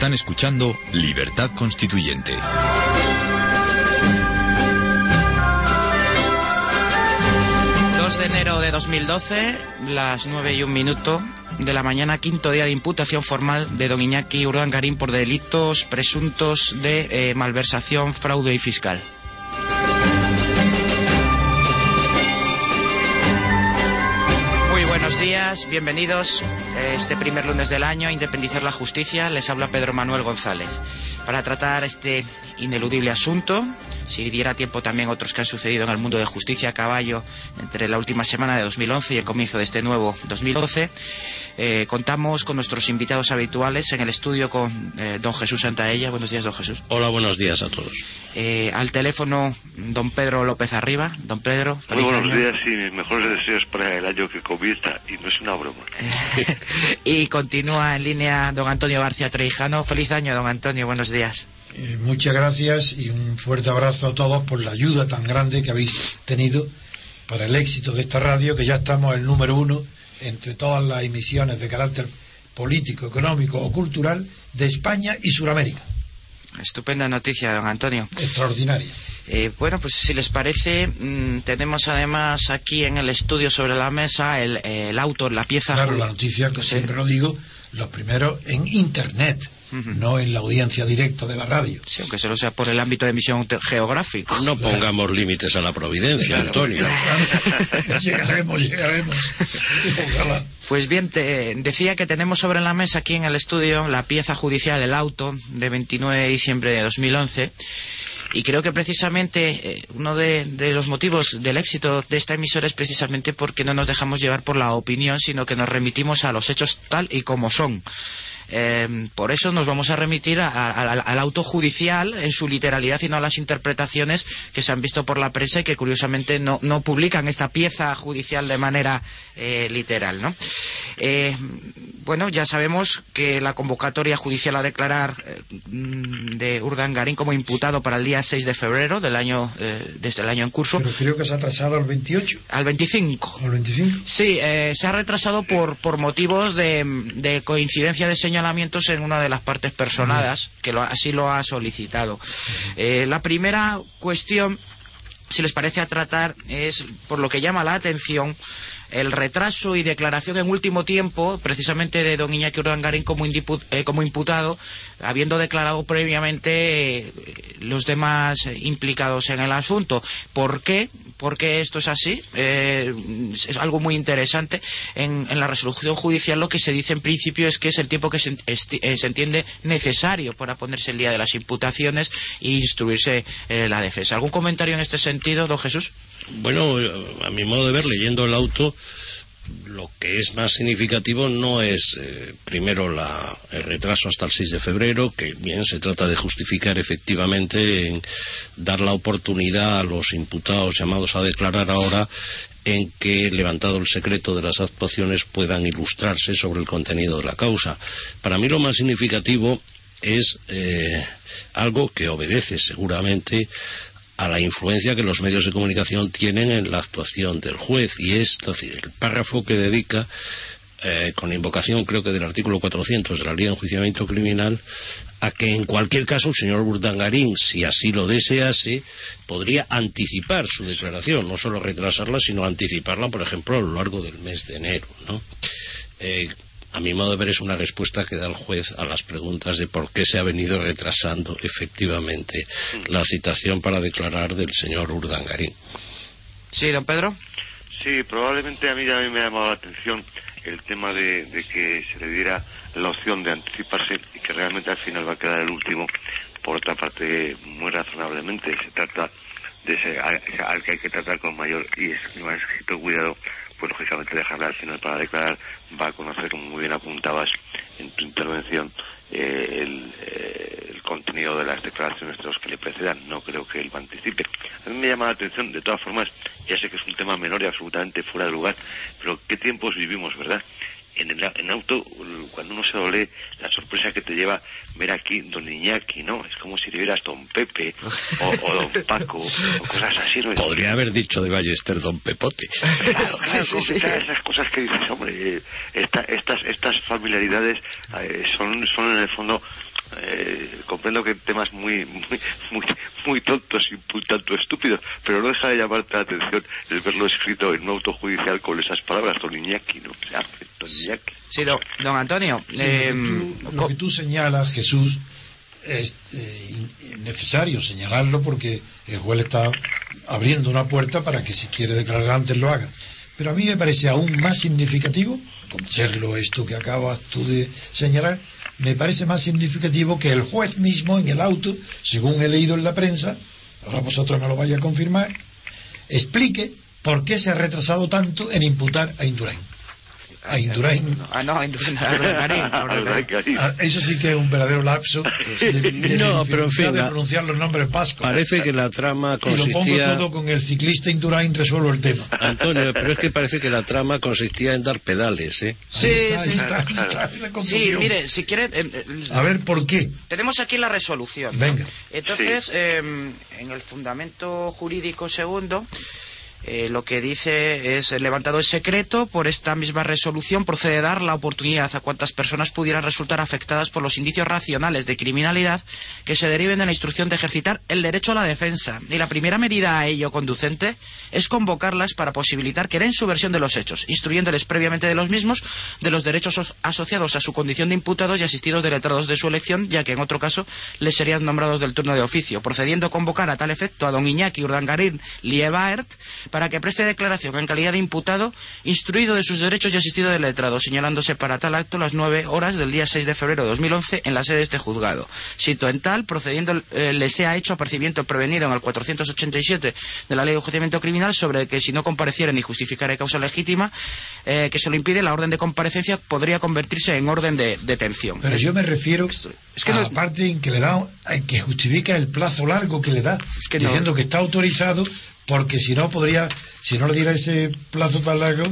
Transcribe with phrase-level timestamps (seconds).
[0.00, 2.32] Están escuchando Libertad Constituyente.
[7.98, 9.58] 2 de enero de 2012,
[9.90, 11.20] las 9 y un minuto
[11.58, 16.80] de la mañana, quinto día de imputación formal de don Iñaki Urdangarín por delitos presuntos
[16.80, 18.98] de eh, malversación, fraude y fiscal.
[25.68, 29.28] Bienvenidos eh, este primer lunes del año Independizar la Justicia.
[29.30, 30.68] Les habla Pedro Manuel González.
[31.26, 32.24] Para tratar este
[32.58, 33.64] ineludible asunto,
[34.06, 37.22] si diera tiempo también otros que han sucedido en el mundo de justicia a caballo
[37.60, 40.90] entre la última semana de 2011 y el comienzo de este nuevo 2012,
[41.58, 46.10] eh, contamos con nuestros invitados habituales en el estudio con eh, don Jesús Santaella.
[46.10, 46.82] Buenos días, don Jesús.
[46.88, 47.92] Hola, buenos días a todos.
[48.34, 51.14] Eh, al teléfono, don Pedro López Arriba.
[51.24, 52.36] Don Pedro, Muy feliz buenos año.
[52.36, 55.78] días y mis mejores deseos para el año que comienza, y no es una broma.
[57.04, 59.84] y continúa en línea don Antonio García Treijano.
[59.84, 60.86] Feliz año, don Antonio.
[60.86, 61.46] Buenos días.
[61.74, 65.70] Eh, muchas gracias y un fuerte abrazo a todos por la ayuda tan grande que
[65.70, 66.66] habéis tenido
[67.28, 69.80] para el éxito de esta radio, que ya estamos el número uno
[70.22, 72.06] entre todas las emisiones de carácter
[72.54, 75.82] político, económico o cultural de España y Sudamérica.
[76.60, 78.08] Estupenda noticia, don Antonio.
[78.18, 78.90] Extraordinaria.
[79.28, 83.92] Eh, bueno, pues si les parece, mm, tenemos además aquí en el estudio sobre la
[83.92, 85.74] mesa el, el autor, la pieza.
[85.74, 87.36] Claro, la noticia, que siempre lo digo,
[87.72, 91.80] los primeros en Internet, No en la audiencia directa de la radio.
[91.86, 94.38] Sí, aunque solo sea por el ámbito de emisión geográfico.
[94.42, 96.86] No pongamos límites a la providencia, Antonio.
[98.00, 99.16] llegaremos, llegaremos.
[100.14, 100.44] Ojalá.
[100.68, 104.34] Pues bien, te decía que tenemos sobre la mesa aquí en el estudio la pieza
[104.34, 107.50] judicial, el auto, de 29 de diciembre de 2011.
[108.32, 112.66] Y creo que precisamente eh, uno de, de los motivos del éxito de esta emisora
[112.66, 116.32] es precisamente porque no nos dejamos llevar por la opinión, sino que nos remitimos a
[116.32, 117.82] los hechos tal y como son.
[118.50, 122.48] Eh, por eso nos vamos a remitir a- a- al- al auto judicial en su
[122.48, 125.76] literalidad y no a las interpretaciones que se han visto por la prensa y que
[125.76, 129.02] curiosamente no, no publican esta pieza judicial de manera
[129.36, 130.20] eh, literal.
[130.20, 130.34] ¿no?
[130.98, 131.34] Eh,
[132.04, 137.82] bueno, ya sabemos que la convocatoria judicial a declarar eh, mm, de Urdangarín como imputado
[137.82, 140.90] para el día 6 de febrero del año, eh, desde el año en curso, Pero
[140.96, 143.38] creo que se ha atrasado al 28 al 25.
[143.42, 143.98] o al 25.
[144.04, 146.82] Sí, eh, se ha retrasado por, por motivos de,
[147.14, 151.44] de coincidencia de señalamientos en una de las partes personadas, que lo- así lo ha
[151.44, 152.18] solicitado.
[152.76, 154.58] Eh, la primera cuestión,
[155.28, 158.34] si les parece a tratar, es por lo que llama la atención
[158.92, 164.02] el retraso y declaración en último tiempo, precisamente de don Iñaki Urdangarín como, eh, como
[164.02, 164.58] imputado,
[165.02, 167.12] habiendo declarado previamente eh,
[167.60, 170.02] los demás implicados en el asunto.
[170.32, 170.88] ¿Por qué?
[171.20, 172.22] ¿Por qué esto es así?
[172.34, 172.94] Eh,
[173.34, 174.62] es algo muy interesante.
[174.94, 177.88] En, en la resolución judicial lo que se dice en principio es que es el
[177.88, 182.10] tiempo que se, eh, entiende necesario para ponerse el día de las imputaciones
[182.40, 184.14] e instruirse eh, la defensa.
[184.14, 185.90] ¿Algún comentario en este sentido, don Jesús?
[186.36, 186.76] Bueno,
[187.22, 188.74] a mi modo de ver, leyendo el auto,
[189.66, 194.50] lo que es más significativo no es eh, primero la- el retraso hasta el 6
[194.50, 198.02] de febrero, que bien se trata de justificar efectivamente en
[198.56, 202.08] dar la oportunidad a los imputados llamados a declarar ahora
[202.64, 207.34] en que, levantado el secreto de las actuaciones, puedan ilustrarse sobre el contenido de la
[207.34, 207.78] causa.
[208.20, 209.60] Para mí lo más significativo
[210.02, 211.04] es eh,
[211.54, 213.48] algo que obedece seguramente
[214.20, 218.12] a la influencia que los medios de comunicación tienen en la actuación del juez y
[218.12, 220.06] es decir, el párrafo que dedica
[220.82, 224.60] eh, con invocación creo que del artículo 400 de la ley de enjuiciamiento criminal
[225.20, 228.82] a que en cualquier caso el señor Burdangarín, si así lo desease,
[229.26, 234.18] podría anticipar su declaración, no solo retrasarla, sino anticiparla, por ejemplo, a lo largo del
[234.18, 234.86] mes de enero.
[235.08, 235.20] ¿no?
[236.00, 236.28] Eh,
[236.72, 239.56] a mi modo de ver es una respuesta que da el juez a las preguntas
[239.58, 242.38] de por qué se ha venido retrasando efectivamente
[242.88, 245.52] la citación para declarar del señor Urdangarín.
[246.50, 247.14] Sí, don Pedro.
[247.82, 250.04] Sí, probablemente a mí también me ha llamado la atención
[250.44, 252.44] el tema de, de que se le diera
[252.74, 255.86] la opción de anticiparse y que realmente al final va a quedar el último.
[256.42, 259.10] Por otra parte, muy razonablemente se trata
[259.64, 262.40] de ese, al, al que hay que tratar con mayor y es- más
[262.80, 263.16] cuidado
[263.60, 265.38] pues lógicamente dejarle al final para declarar,
[265.80, 267.30] va a conocer, como muy bien apuntabas
[267.78, 268.72] en tu intervención,
[269.10, 273.08] eh, el, eh, el, contenido de las declaraciones de los que le precedan.
[273.08, 274.24] No creo que él anticipe.
[274.66, 276.08] A mí me llama la atención, de todas formas,
[276.48, 278.56] ya sé que es un tema menor y absolutamente fuera de lugar,
[278.98, 280.42] pero qué tiempos vivimos, ¿verdad?
[281.00, 281.84] En el en auto,
[282.30, 283.08] cuando uno se lo lee,
[283.40, 284.40] la sorpresa que te lleva
[284.76, 286.24] ver aquí Don Iñaki, ¿no?
[286.24, 287.74] Es como si le vieras Don Pepe
[288.20, 290.34] o, Don Paco o cosas así, ¿no?
[290.34, 292.46] Podría haber dicho de Ballester Don Pepote.
[292.48, 292.78] Claro,
[293.78, 295.42] claro, esas cosas que dices, hombre,
[295.74, 297.58] esta, estas, estas familiaridades
[298.00, 299.42] eh, son, son en el fondo
[299.98, 302.66] eh, comprendo que temas muy, muy, muy,
[303.06, 307.06] muy tontos y un tanto estúpidos, pero no deja de llamarte la atención el verlo
[307.06, 309.90] escrito en un auto judicial con esas palabras, don Iñaki, ¿no?
[310.58, 311.14] don Iñaki.
[311.30, 312.42] Sí, don, Antonio.
[312.58, 312.92] Eh,
[313.52, 314.98] lo, que tú, señalas, Jesús,
[315.64, 316.66] es eh,
[317.00, 319.50] necesario señalarlo porque el juez está
[320.08, 322.68] abriendo una puerta para que si quiere declarar antes lo haga.
[323.16, 325.18] Pero a mí me parece aún más significativo,
[325.50, 328.18] con serlo esto que acabas tú de señalar,
[328.60, 332.64] me parece más significativo que el juez mismo en el auto, según he leído en
[332.64, 333.16] la prensa,
[333.66, 335.10] ahora vosotros me lo vais a confirmar,
[335.88, 336.52] explique
[336.82, 339.38] por qué se ha retrasado tanto en imputar a Indurain
[340.26, 340.96] a Indurain.
[341.12, 341.78] Ah, no, a Indurain.
[343.38, 345.02] Ah, eso sí que es un verdadero lapso.
[345.98, 346.72] no, pero en fin.
[346.72, 348.02] De pronunciar los nombres vascos.
[348.02, 349.62] Parece que la trama consistía.
[349.62, 352.04] Y lo pongo todo con el ciclista Indurain resuelvo el tema.
[352.20, 355.56] Antonio, pero es que parece que la trama consistía en dar pedales, ¿eh?
[355.68, 356.38] Sí, sí.
[357.42, 358.44] sí, mire, si quiere.
[358.44, 359.90] Eh, eh, a ver, ¿por qué?
[360.08, 361.38] Tenemos aquí la resolución.
[361.38, 361.64] Venga.
[361.92, 365.66] Entonces, em, en el fundamento jurídico segundo.
[366.46, 371.14] Eh, lo que dice es, levantado el secreto, por esta misma resolución procede dar la
[371.14, 375.62] oportunidad a cuantas personas pudieran resultar afectadas por los indicios racionales de criminalidad
[376.04, 378.80] que se deriven de la instrucción de ejercitar el derecho a la defensa.
[378.88, 380.76] Y la primera medida a ello conducente
[381.12, 385.10] es convocarlas para posibilitar que den su versión de los hechos, instruyéndoles previamente de los
[385.10, 385.42] mismos
[385.80, 389.28] de los derechos asociados a su condición de imputados y asistidos de letrados de su
[389.28, 390.46] elección, ya que en otro caso
[390.78, 394.06] les serían nombrados del turno de oficio, procediendo a convocar a tal efecto a don
[394.06, 395.92] Iñaki Urdangarín Liebaert
[396.30, 398.32] para que preste declaración en calidad de imputado,
[398.64, 402.56] instruido de sus derechos y asistido de letrado, señalándose para tal acto las nueve horas
[402.56, 405.08] del día 6 de febrero de 2011 en la sede de este juzgado.
[405.36, 409.74] Sito en tal, procediendo, eh, le sea hecho apercibimiento prevenido en el 487
[410.08, 413.70] de la Ley de Enjuiciamiento Criminal sobre que si no compareciera ni justificara causa legítima
[414.26, 418.20] eh, que se lo impide, la orden de comparecencia podría convertirse en orden de detención.
[418.20, 420.86] Pero yo me refiero es que a la parte en que le da,
[421.26, 423.18] que justifica el plazo largo que le da,
[423.50, 424.84] diciendo que está autorizado
[425.30, 426.28] porque si no podría,
[426.60, 428.42] si no le diera ese plazo tan largo,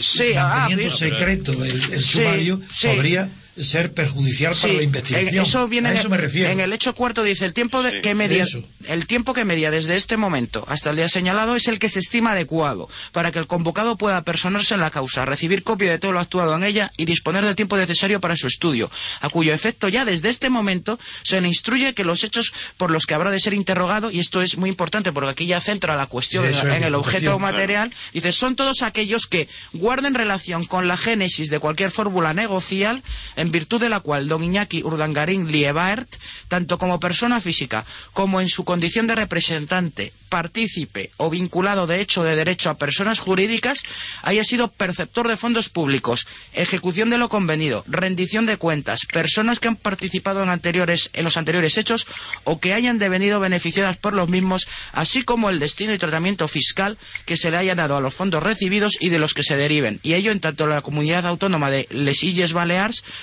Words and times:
sí, 0.00 0.32
manteniendo 0.34 0.94
ah, 0.94 0.98
secreto 0.98 1.52
el, 1.62 2.02
sumario, 2.02 2.58
podría 2.80 3.30
ser 3.56 3.92
perjudicial 3.92 4.54
para 4.60 4.72
la 4.72 4.82
investigación. 4.82 5.44
Eso 5.44 5.68
viene 5.68 5.90
a 5.90 5.92
eso 5.92 6.08
me 6.08 6.16
refiero. 6.16 6.50
En 6.50 6.60
el 6.60 6.72
hecho 6.72 6.94
cuarto 6.94 7.22
dice 7.22 7.44
el 7.44 7.52
tiempo 7.52 7.82
que 8.02 8.14
media 8.14 8.46
el 8.88 9.06
tiempo 9.06 9.34
que 9.34 9.44
media 9.44 9.70
desde 9.70 9.96
este 9.96 10.16
momento 10.16 10.64
hasta 10.68 10.90
el 10.90 10.96
día 10.96 11.08
señalado 11.08 11.54
es 11.54 11.68
el 11.68 11.78
que 11.78 11.88
se 11.88 12.00
estima 12.00 12.32
adecuado 12.32 12.88
para 13.12 13.30
que 13.30 13.38
el 13.38 13.46
convocado 13.46 13.96
pueda 13.96 14.22
personarse 14.22 14.74
en 14.74 14.80
la 14.80 14.90
causa, 14.90 15.24
recibir 15.24 15.62
copia 15.62 15.90
de 15.90 15.98
todo 15.98 16.12
lo 16.12 16.20
actuado 16.20 16.56
en 16.56 16.64
ella 16.64 16.92
y 16.96 17.04
disponer 17.04 17.44
del 17.44 17.54
tiempo 17.54 17.76
necesario 17.76 18.20
para 18.20 18.36
su 18.36 18.46
estudio, 18.46 18.90
a 19.20 19.28
cuyo 19.28 19.52
efecto 19.52 19.88
ya 19.88 20.04
desde 20.04 20.30
este 20.30 20.50
momento 20.50 20.98
se 21.22 21.40
le 21.40 21.48
instruye 21.48 21.94
que 21.94 22.04
los 22.04 22.24
hechos 22.24 22.52
por 22.76 22.90
los 22.90 23.06
que 23.06 23.14
habrá 23.14 23.30
de 23.30 23.40
ser 23.40 23.54
interrogado 23.54 24.10
y 24.10 24.18
esto 24.18 24.40
es 24.40 24.56
muy 24.56 24.70
importante 24.70 25.12
porque 25.12 25.30
aquí 25.30 25.46
ya 25.46 25.60
centra 25.60 25.96
la 25.96 26.06
cuestión 26.06 26.44
en, 26.46 26.84
el 26.84 26.94
objeto 26.94 27.38
material, 27.38 27.92
dice 28.12 28.32
son 28.32 28.56
todos 28.56 28.82
aquellos 28.82 29.26
que 29.26 29.48
guarden 29.72 30.14
relación 30.14 30.64
con 30.64 30.88
la 30.88 30.96
génesis 30.96 31.50
de 31.50 31.58
cualquier 31.58 31.90
fórmula 31.90 32.34
negocial 32.34 33.02
en 33.42 33.50
virtud 33.50 33.80
de 33.80 33.88
la 33.88 33.98
cual 33.98 34.28
don 34.28 34.44
Iñaki 34.44 34.84
Urdangarín 34.84 35.50
Liebaert, 35.50 36.08
tanto 36.46 36.78
como 36.78 37.00
persona 37.00 37.40
física 37.40 37.84
como 38.12 38.40
en 38.40 38.48
su 38.48 38.64
condición 38.64 39.08
de 39.08 39.16
representante, 39.16 40.12
partícipe 40.28 41.10
o 41.16 41.28
vinculado 41.28 41.86
de 41.86 42.00
hecho 42.00 42.22
de 42.22 42.36
derecho 42.36 42.70
a 42.70 42.78
personas 42.78 43.18
jurídicas, 43.18 43.82
haya 44.22 44.44
sido 44.44 44.68
perceptor 44.68 45.26
de 45.26 45.36
fondos 45.36 45.68
públicos, 45.68 46.26
ejecución 46.54 47.10
de 47.10 47.18
lo 47.18 47.28
convenido, 47.28 47.84
rendición 47.88 48.46
de 48.46 48.56
cuentas, 48.56 49.00
personas 49.12 49.58
que 49.58 49.68
han 49.68 49.76
participado 49.76 50.42
en, 50.42 50.48
anteriores, 50.48 51.10
en 51.12 51.24
los 51.24 51.36
anteriores 51.36 51.76
hechos 51.76 52.06
o 52.44 52.60
que 52.60 52.74
hayan 52.74 52.98
devenido 52.98 53.40
beneficiadas 53.40 53.96
por 53.96 54.14
los 54.14 54.28
mismos, 54.28 54.68
así 54.92 55.22
como 55.24 55.50
el 55.50 55.58
destino 55.58 55.92
y 55.92 55.98
tratamiento 55.98 56.46
fiscal 56.46 56.96
que 57.26 57.36
se 57.36 57.50
le 57.50 57.56
haya 57.56 57.74
dado 57.74 57.96
a 57.96 58.00
los 58.00 58.14
fondos 58.14 58.42
recibidos 58.42 58.94
y 59.00 59.08
de 59.08 59.18
los 59.18 59.34
que 59.34 59.42
se 59.42 59.56
deriven, 59.56 59.98
y 60.04 60.14
ello 60.14 60.30
en 60.30 60.40
tanto 60.40 60.68
la 60.68 60.80
comunidad 60.80 61.26
autónoma 61.26 61.70
de 61.70 61.88
Les 61.90 62.22
Illes 62.22 62.52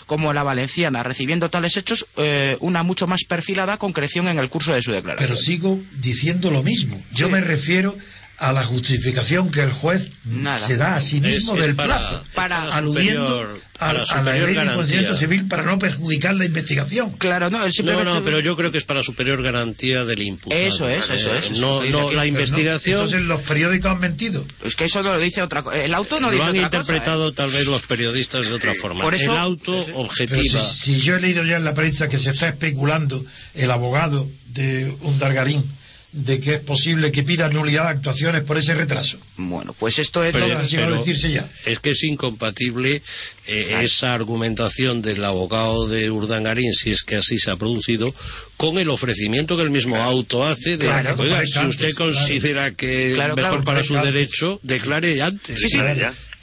como 0.10 0.34
la 0.34 0.42
valenciana, 0.42 1.04
recibiendo 1.04 1.51
tales 1.51 1.78
hechos 1.78 2.08
eh, 2.18 2.58
una 2.62 2.82
mucho 2.82 3.06
más 3.06 3.25
perfilada 3.25 3.78
concreción 3.78 4.28
en 4.28 4.39
el 4.39 4.50
curso 4.50 4.74
de 4.74 4.82
su 4.82 4.92
declaración. 4.92 5.30
Pero 5.30 5.39
sigo 5.39 5.80
diciendo 6.01 6.50
lo 6.50 6.63
mismo. 6.63 7.00
Yo 7.13 7.30
me 7.30 7.39
refiero 7.39 7.96
a 8.39 8.53
la 8.53 8.63
justificación 8.63 9.51
que 9.51 9.62
el 9.62 9.72
juez 9.72 10.10
se 10.58 10.77
da 10.77 10.96
a 10.96 11.01
sí 11.01 11.19
mismo 11.19 11.55
del 11.55 11.75
plazo, 11.75 12.24
para, 12.34 12.74
aludiendo 12.74 13.60
a, 13.79 13.93
la 13.93 14.34
ley 14.34 14.55
de 14.55 14.65
procedimiento 14.72 15.15
civil 15.15 15.48
para 15.48 15.63
no 15.63 15.77
perjudicar 15.77 16.36
la 16.36 16.46
investigación. 16.46 17.12
Claro, 17.17 17.50
no, 17.50 17.60
no, 17.84 18.03
no, 18.03 18.24
pero 18.24 18.39
yo 18.39 18.55
creo 18.55 18.72
que 18.72 18.77
es 18.77 18.86
para 18.86 19.03
superior 19.03 19.43
garantía 19.43 20.05
del 20.05 20.22
imputado. 20.22 20.62
Eso 20.62 20.89
es, 20.89 21.10
eso 21.10 21.34
es. 21.34 21.51
no, 21.60 21.84
no, 21.84 22.12
la 22.12 22.25
investigación. 22.25 23.01
entonces 23.01 23.22
los 23.22 23.41
periódicos 23.41 23.91
han 23.91 24.00
mentido. 24.00 24.46
Es 24.63 24.77
que 24.77 24.86
eso 24.86 25.03
no 25.03 25.13
lo 25.13 25.19
dice 25.19 25.41
otra 25.41 25.62
cosa. 25.62 25.81
El 25.84 25.93
auto 25.93 26.22
no 26.22 26.31
lo 26.31 26.43
han 26.43 26.55
interpretado 26.55 27.29
¿eh? 27.29 27.34
tal 27.34 27.51
vez 27.51 27.65
los 27.65 27.81
periodistas 27.84 28.48
de 28.48 28.53
otra 28.53 28.74
forma. 28.74 29.03
Por 29.03 29.15
eso, 29.15 29.34
el 29.34 29.38
auto 29.38 29.74
objetiva. 29.96 30.62
Si, 30.62 30.93
si, 30.93 31.01
yo 31.01 31.17
he 31.17 31.22
leído 31.22 31.43
ya 31.43 31.58
en 31.58 31.65
la 31.65 31.74
prensa 31.74 32.08
que 32.08 32.17
se 32.17 32.31
está 32.31 32.48
especulando 32.48 33.25
el 33.55 33.69
abogado 33.69 34.29
de 34.48 34.93
un 35.01 35.19
Dargarín 35.19 35.63
de 36.12 36.39
que 36.39 36.56
es 36.56 36.60
posible 36.60 37.12
que 37.12 37.24
pida 37.24 37.50
nulidad 37.50 37.84
de 37.84 37.89
actuaciones 37.89 38.42
por 38.42 38.58
ese 38.58 38.74
retraso. 38.74 39.20
Bueno, 39.38 39.75
pues 39.78 40.00
esto 40.00 40.24
es 40.24 40.34
lo 40.34 40.68
que 40.68 40.78
a 40.78 40.89
decirse 40.89 41.32
ya. 41.32 41.48
Es 41.66 41.80
que 41.80 41.92
es 41.92 42.04
incompatible 42.04 43.01
eh, 43.48 43.80
esa 43.84 44.13
argumentación 44.13 45.01
del 45.01 45.24
abogado 45.24 45.88
de 45.88 46.10
Urdangarín, 46.10 46.74
si 46.74 46.92
es 46.92 47.04
que 47.04 47.16
así 47.16 47.38
se 47.38 47.51
ha 47.51 47.56
producido, 47.58 48.13
con 48.58 48.78
el 48.80 48.89
ofrecimiento 48.89 49.56
que 49.56 49.63
el 49.63 49.70
mismo 49.70 49.98
auto 49.98 50.46
hace 50.46 50.78
de, 50.78 50.89
oiga, 51.18 51.46
si 51.46 51.66
usted 51.66 51.94
considera 51.94 52.72
que 52.72 53.13
es 53.13 53.36
mejor 53.36 53.63
para 53.63 53.84
su 53.84 53.94
derecho, 53.96 54.60
declare 54.63 55.22
antes. 55.22 55.62
Sí, 55.62 55.70
sí, 55.70 55.80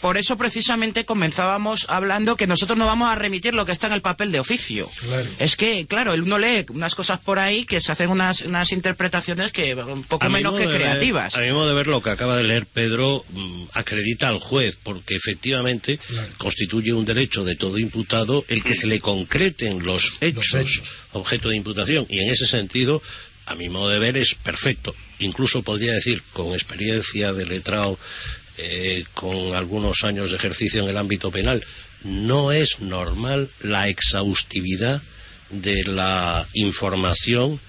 por 0.06 0.18
eso 0.18 0.36
precisamente 0.36 1.04
comenzábamos 1.04 1.86
hablando 1.88 2.36
que 2.36 2.46
nosotros 2.46 2.78
no 2.78 2.86
vamos 2.86 3.10
a 3.10 3.16
remitir 3.16 3.54
lo 3.54 3.66
que 3.66 3.72
está 3.72 3.88
en 3.88 3.92
el 3.94 4.02
papel 4.02 4.30
de 4.30 4.38
oficio. 4.38 4.88
Claro. 5.00 5.26
Es 5.40 5.56
que, 5.56 5.84
claro, 5.88 6.12
el 6.14 6.22
uno 6.22 6.38
lee 6.38 6.64
unas 6.68 6.94
cosas 6.94 7.18
por 7.18 7.40
ahí 7.40 7.64
que 7.64 7.80
se 7.80 7.90
hacen 7.90 8.10
unas, 8.10 8.42
unas 8.42 8.70
interpretaciones 8.70 9.50
que 9.50 9.74
un 9.74 10.04
poco 10.04 10.24
A 10.24 10.28
menos 10.28 10.54
que 10.54 10.68
de 10.68 10.72
creativas. 10.76 11.34
a 11.34 11.40
mi 11.40 11.50
modo 11.50 11.66
de 11.66 11.74
ver, 11.74 11.88
lo 11.88 12.00
que 12.04 12.10
acaba 12.10 12.36
de 12.36 12.44
leer 12.44 12.66
Pedro 12.66 13.24
mm, 13.30 13.64
acredita 13.72 14.28
al 14.28 14.38
juez, 14.38 14.78
porque 14.80 15.16
efectivamente 15.16 15.98
Claro. 15.98 16.28
constituye 16.38 16.92
un 16.92 17.04
derecho 17.04 17.42
de 17.42 17.56
todo 17.56 17.76
imputado 17.76 18.44
el 18.46 18.62
que 18.62 18.76
se 18.76 18.86
le 18.86 19.00
concreten 19.00 19.84
los 19.84 20.18
hechos, 20.20 20.54
hechos. 20.54 20.82
objeto 21.14 21.48
de 21.48 21.56
imputación. 21.56 22.06
Y 22.08 22.20
en 22.20 22.30
ese 22.30 22.46
sentido, 22.46 23.02
a 23.46 23.56
mi 23.56 23.68
modo 23.68 23.88
de 23.88 23.98
ver, 23.98 24.16
es 24.16 24.36
perfecto. 24.36 24.94
Incluso 25.18 25.62
podría 25.64 25.90
decir, 25.94 26.22
con 26.32 26.52
experiencia 26.52 27.32
de 27.32 27.44
letrado, 27.44 27.98
eh, 28.58 29.04
con 29.14 29.54
algunos 29.54 30.04
años 30.04 30.30
de 30.30 30.36
ejercicio 30.36 30.82
en 30.82 30.88
el 30.88 30.96
ámbito 30.96 31.30
penal, 31.30 31.62
no 32.04 32.52
es 32.52 32.80
normal 32.80 33.50
la 33.60 33.88
exhaustividad 33.88 35.00
de 35.50 35.84
la 35.84 36.46
información 36.54 37.60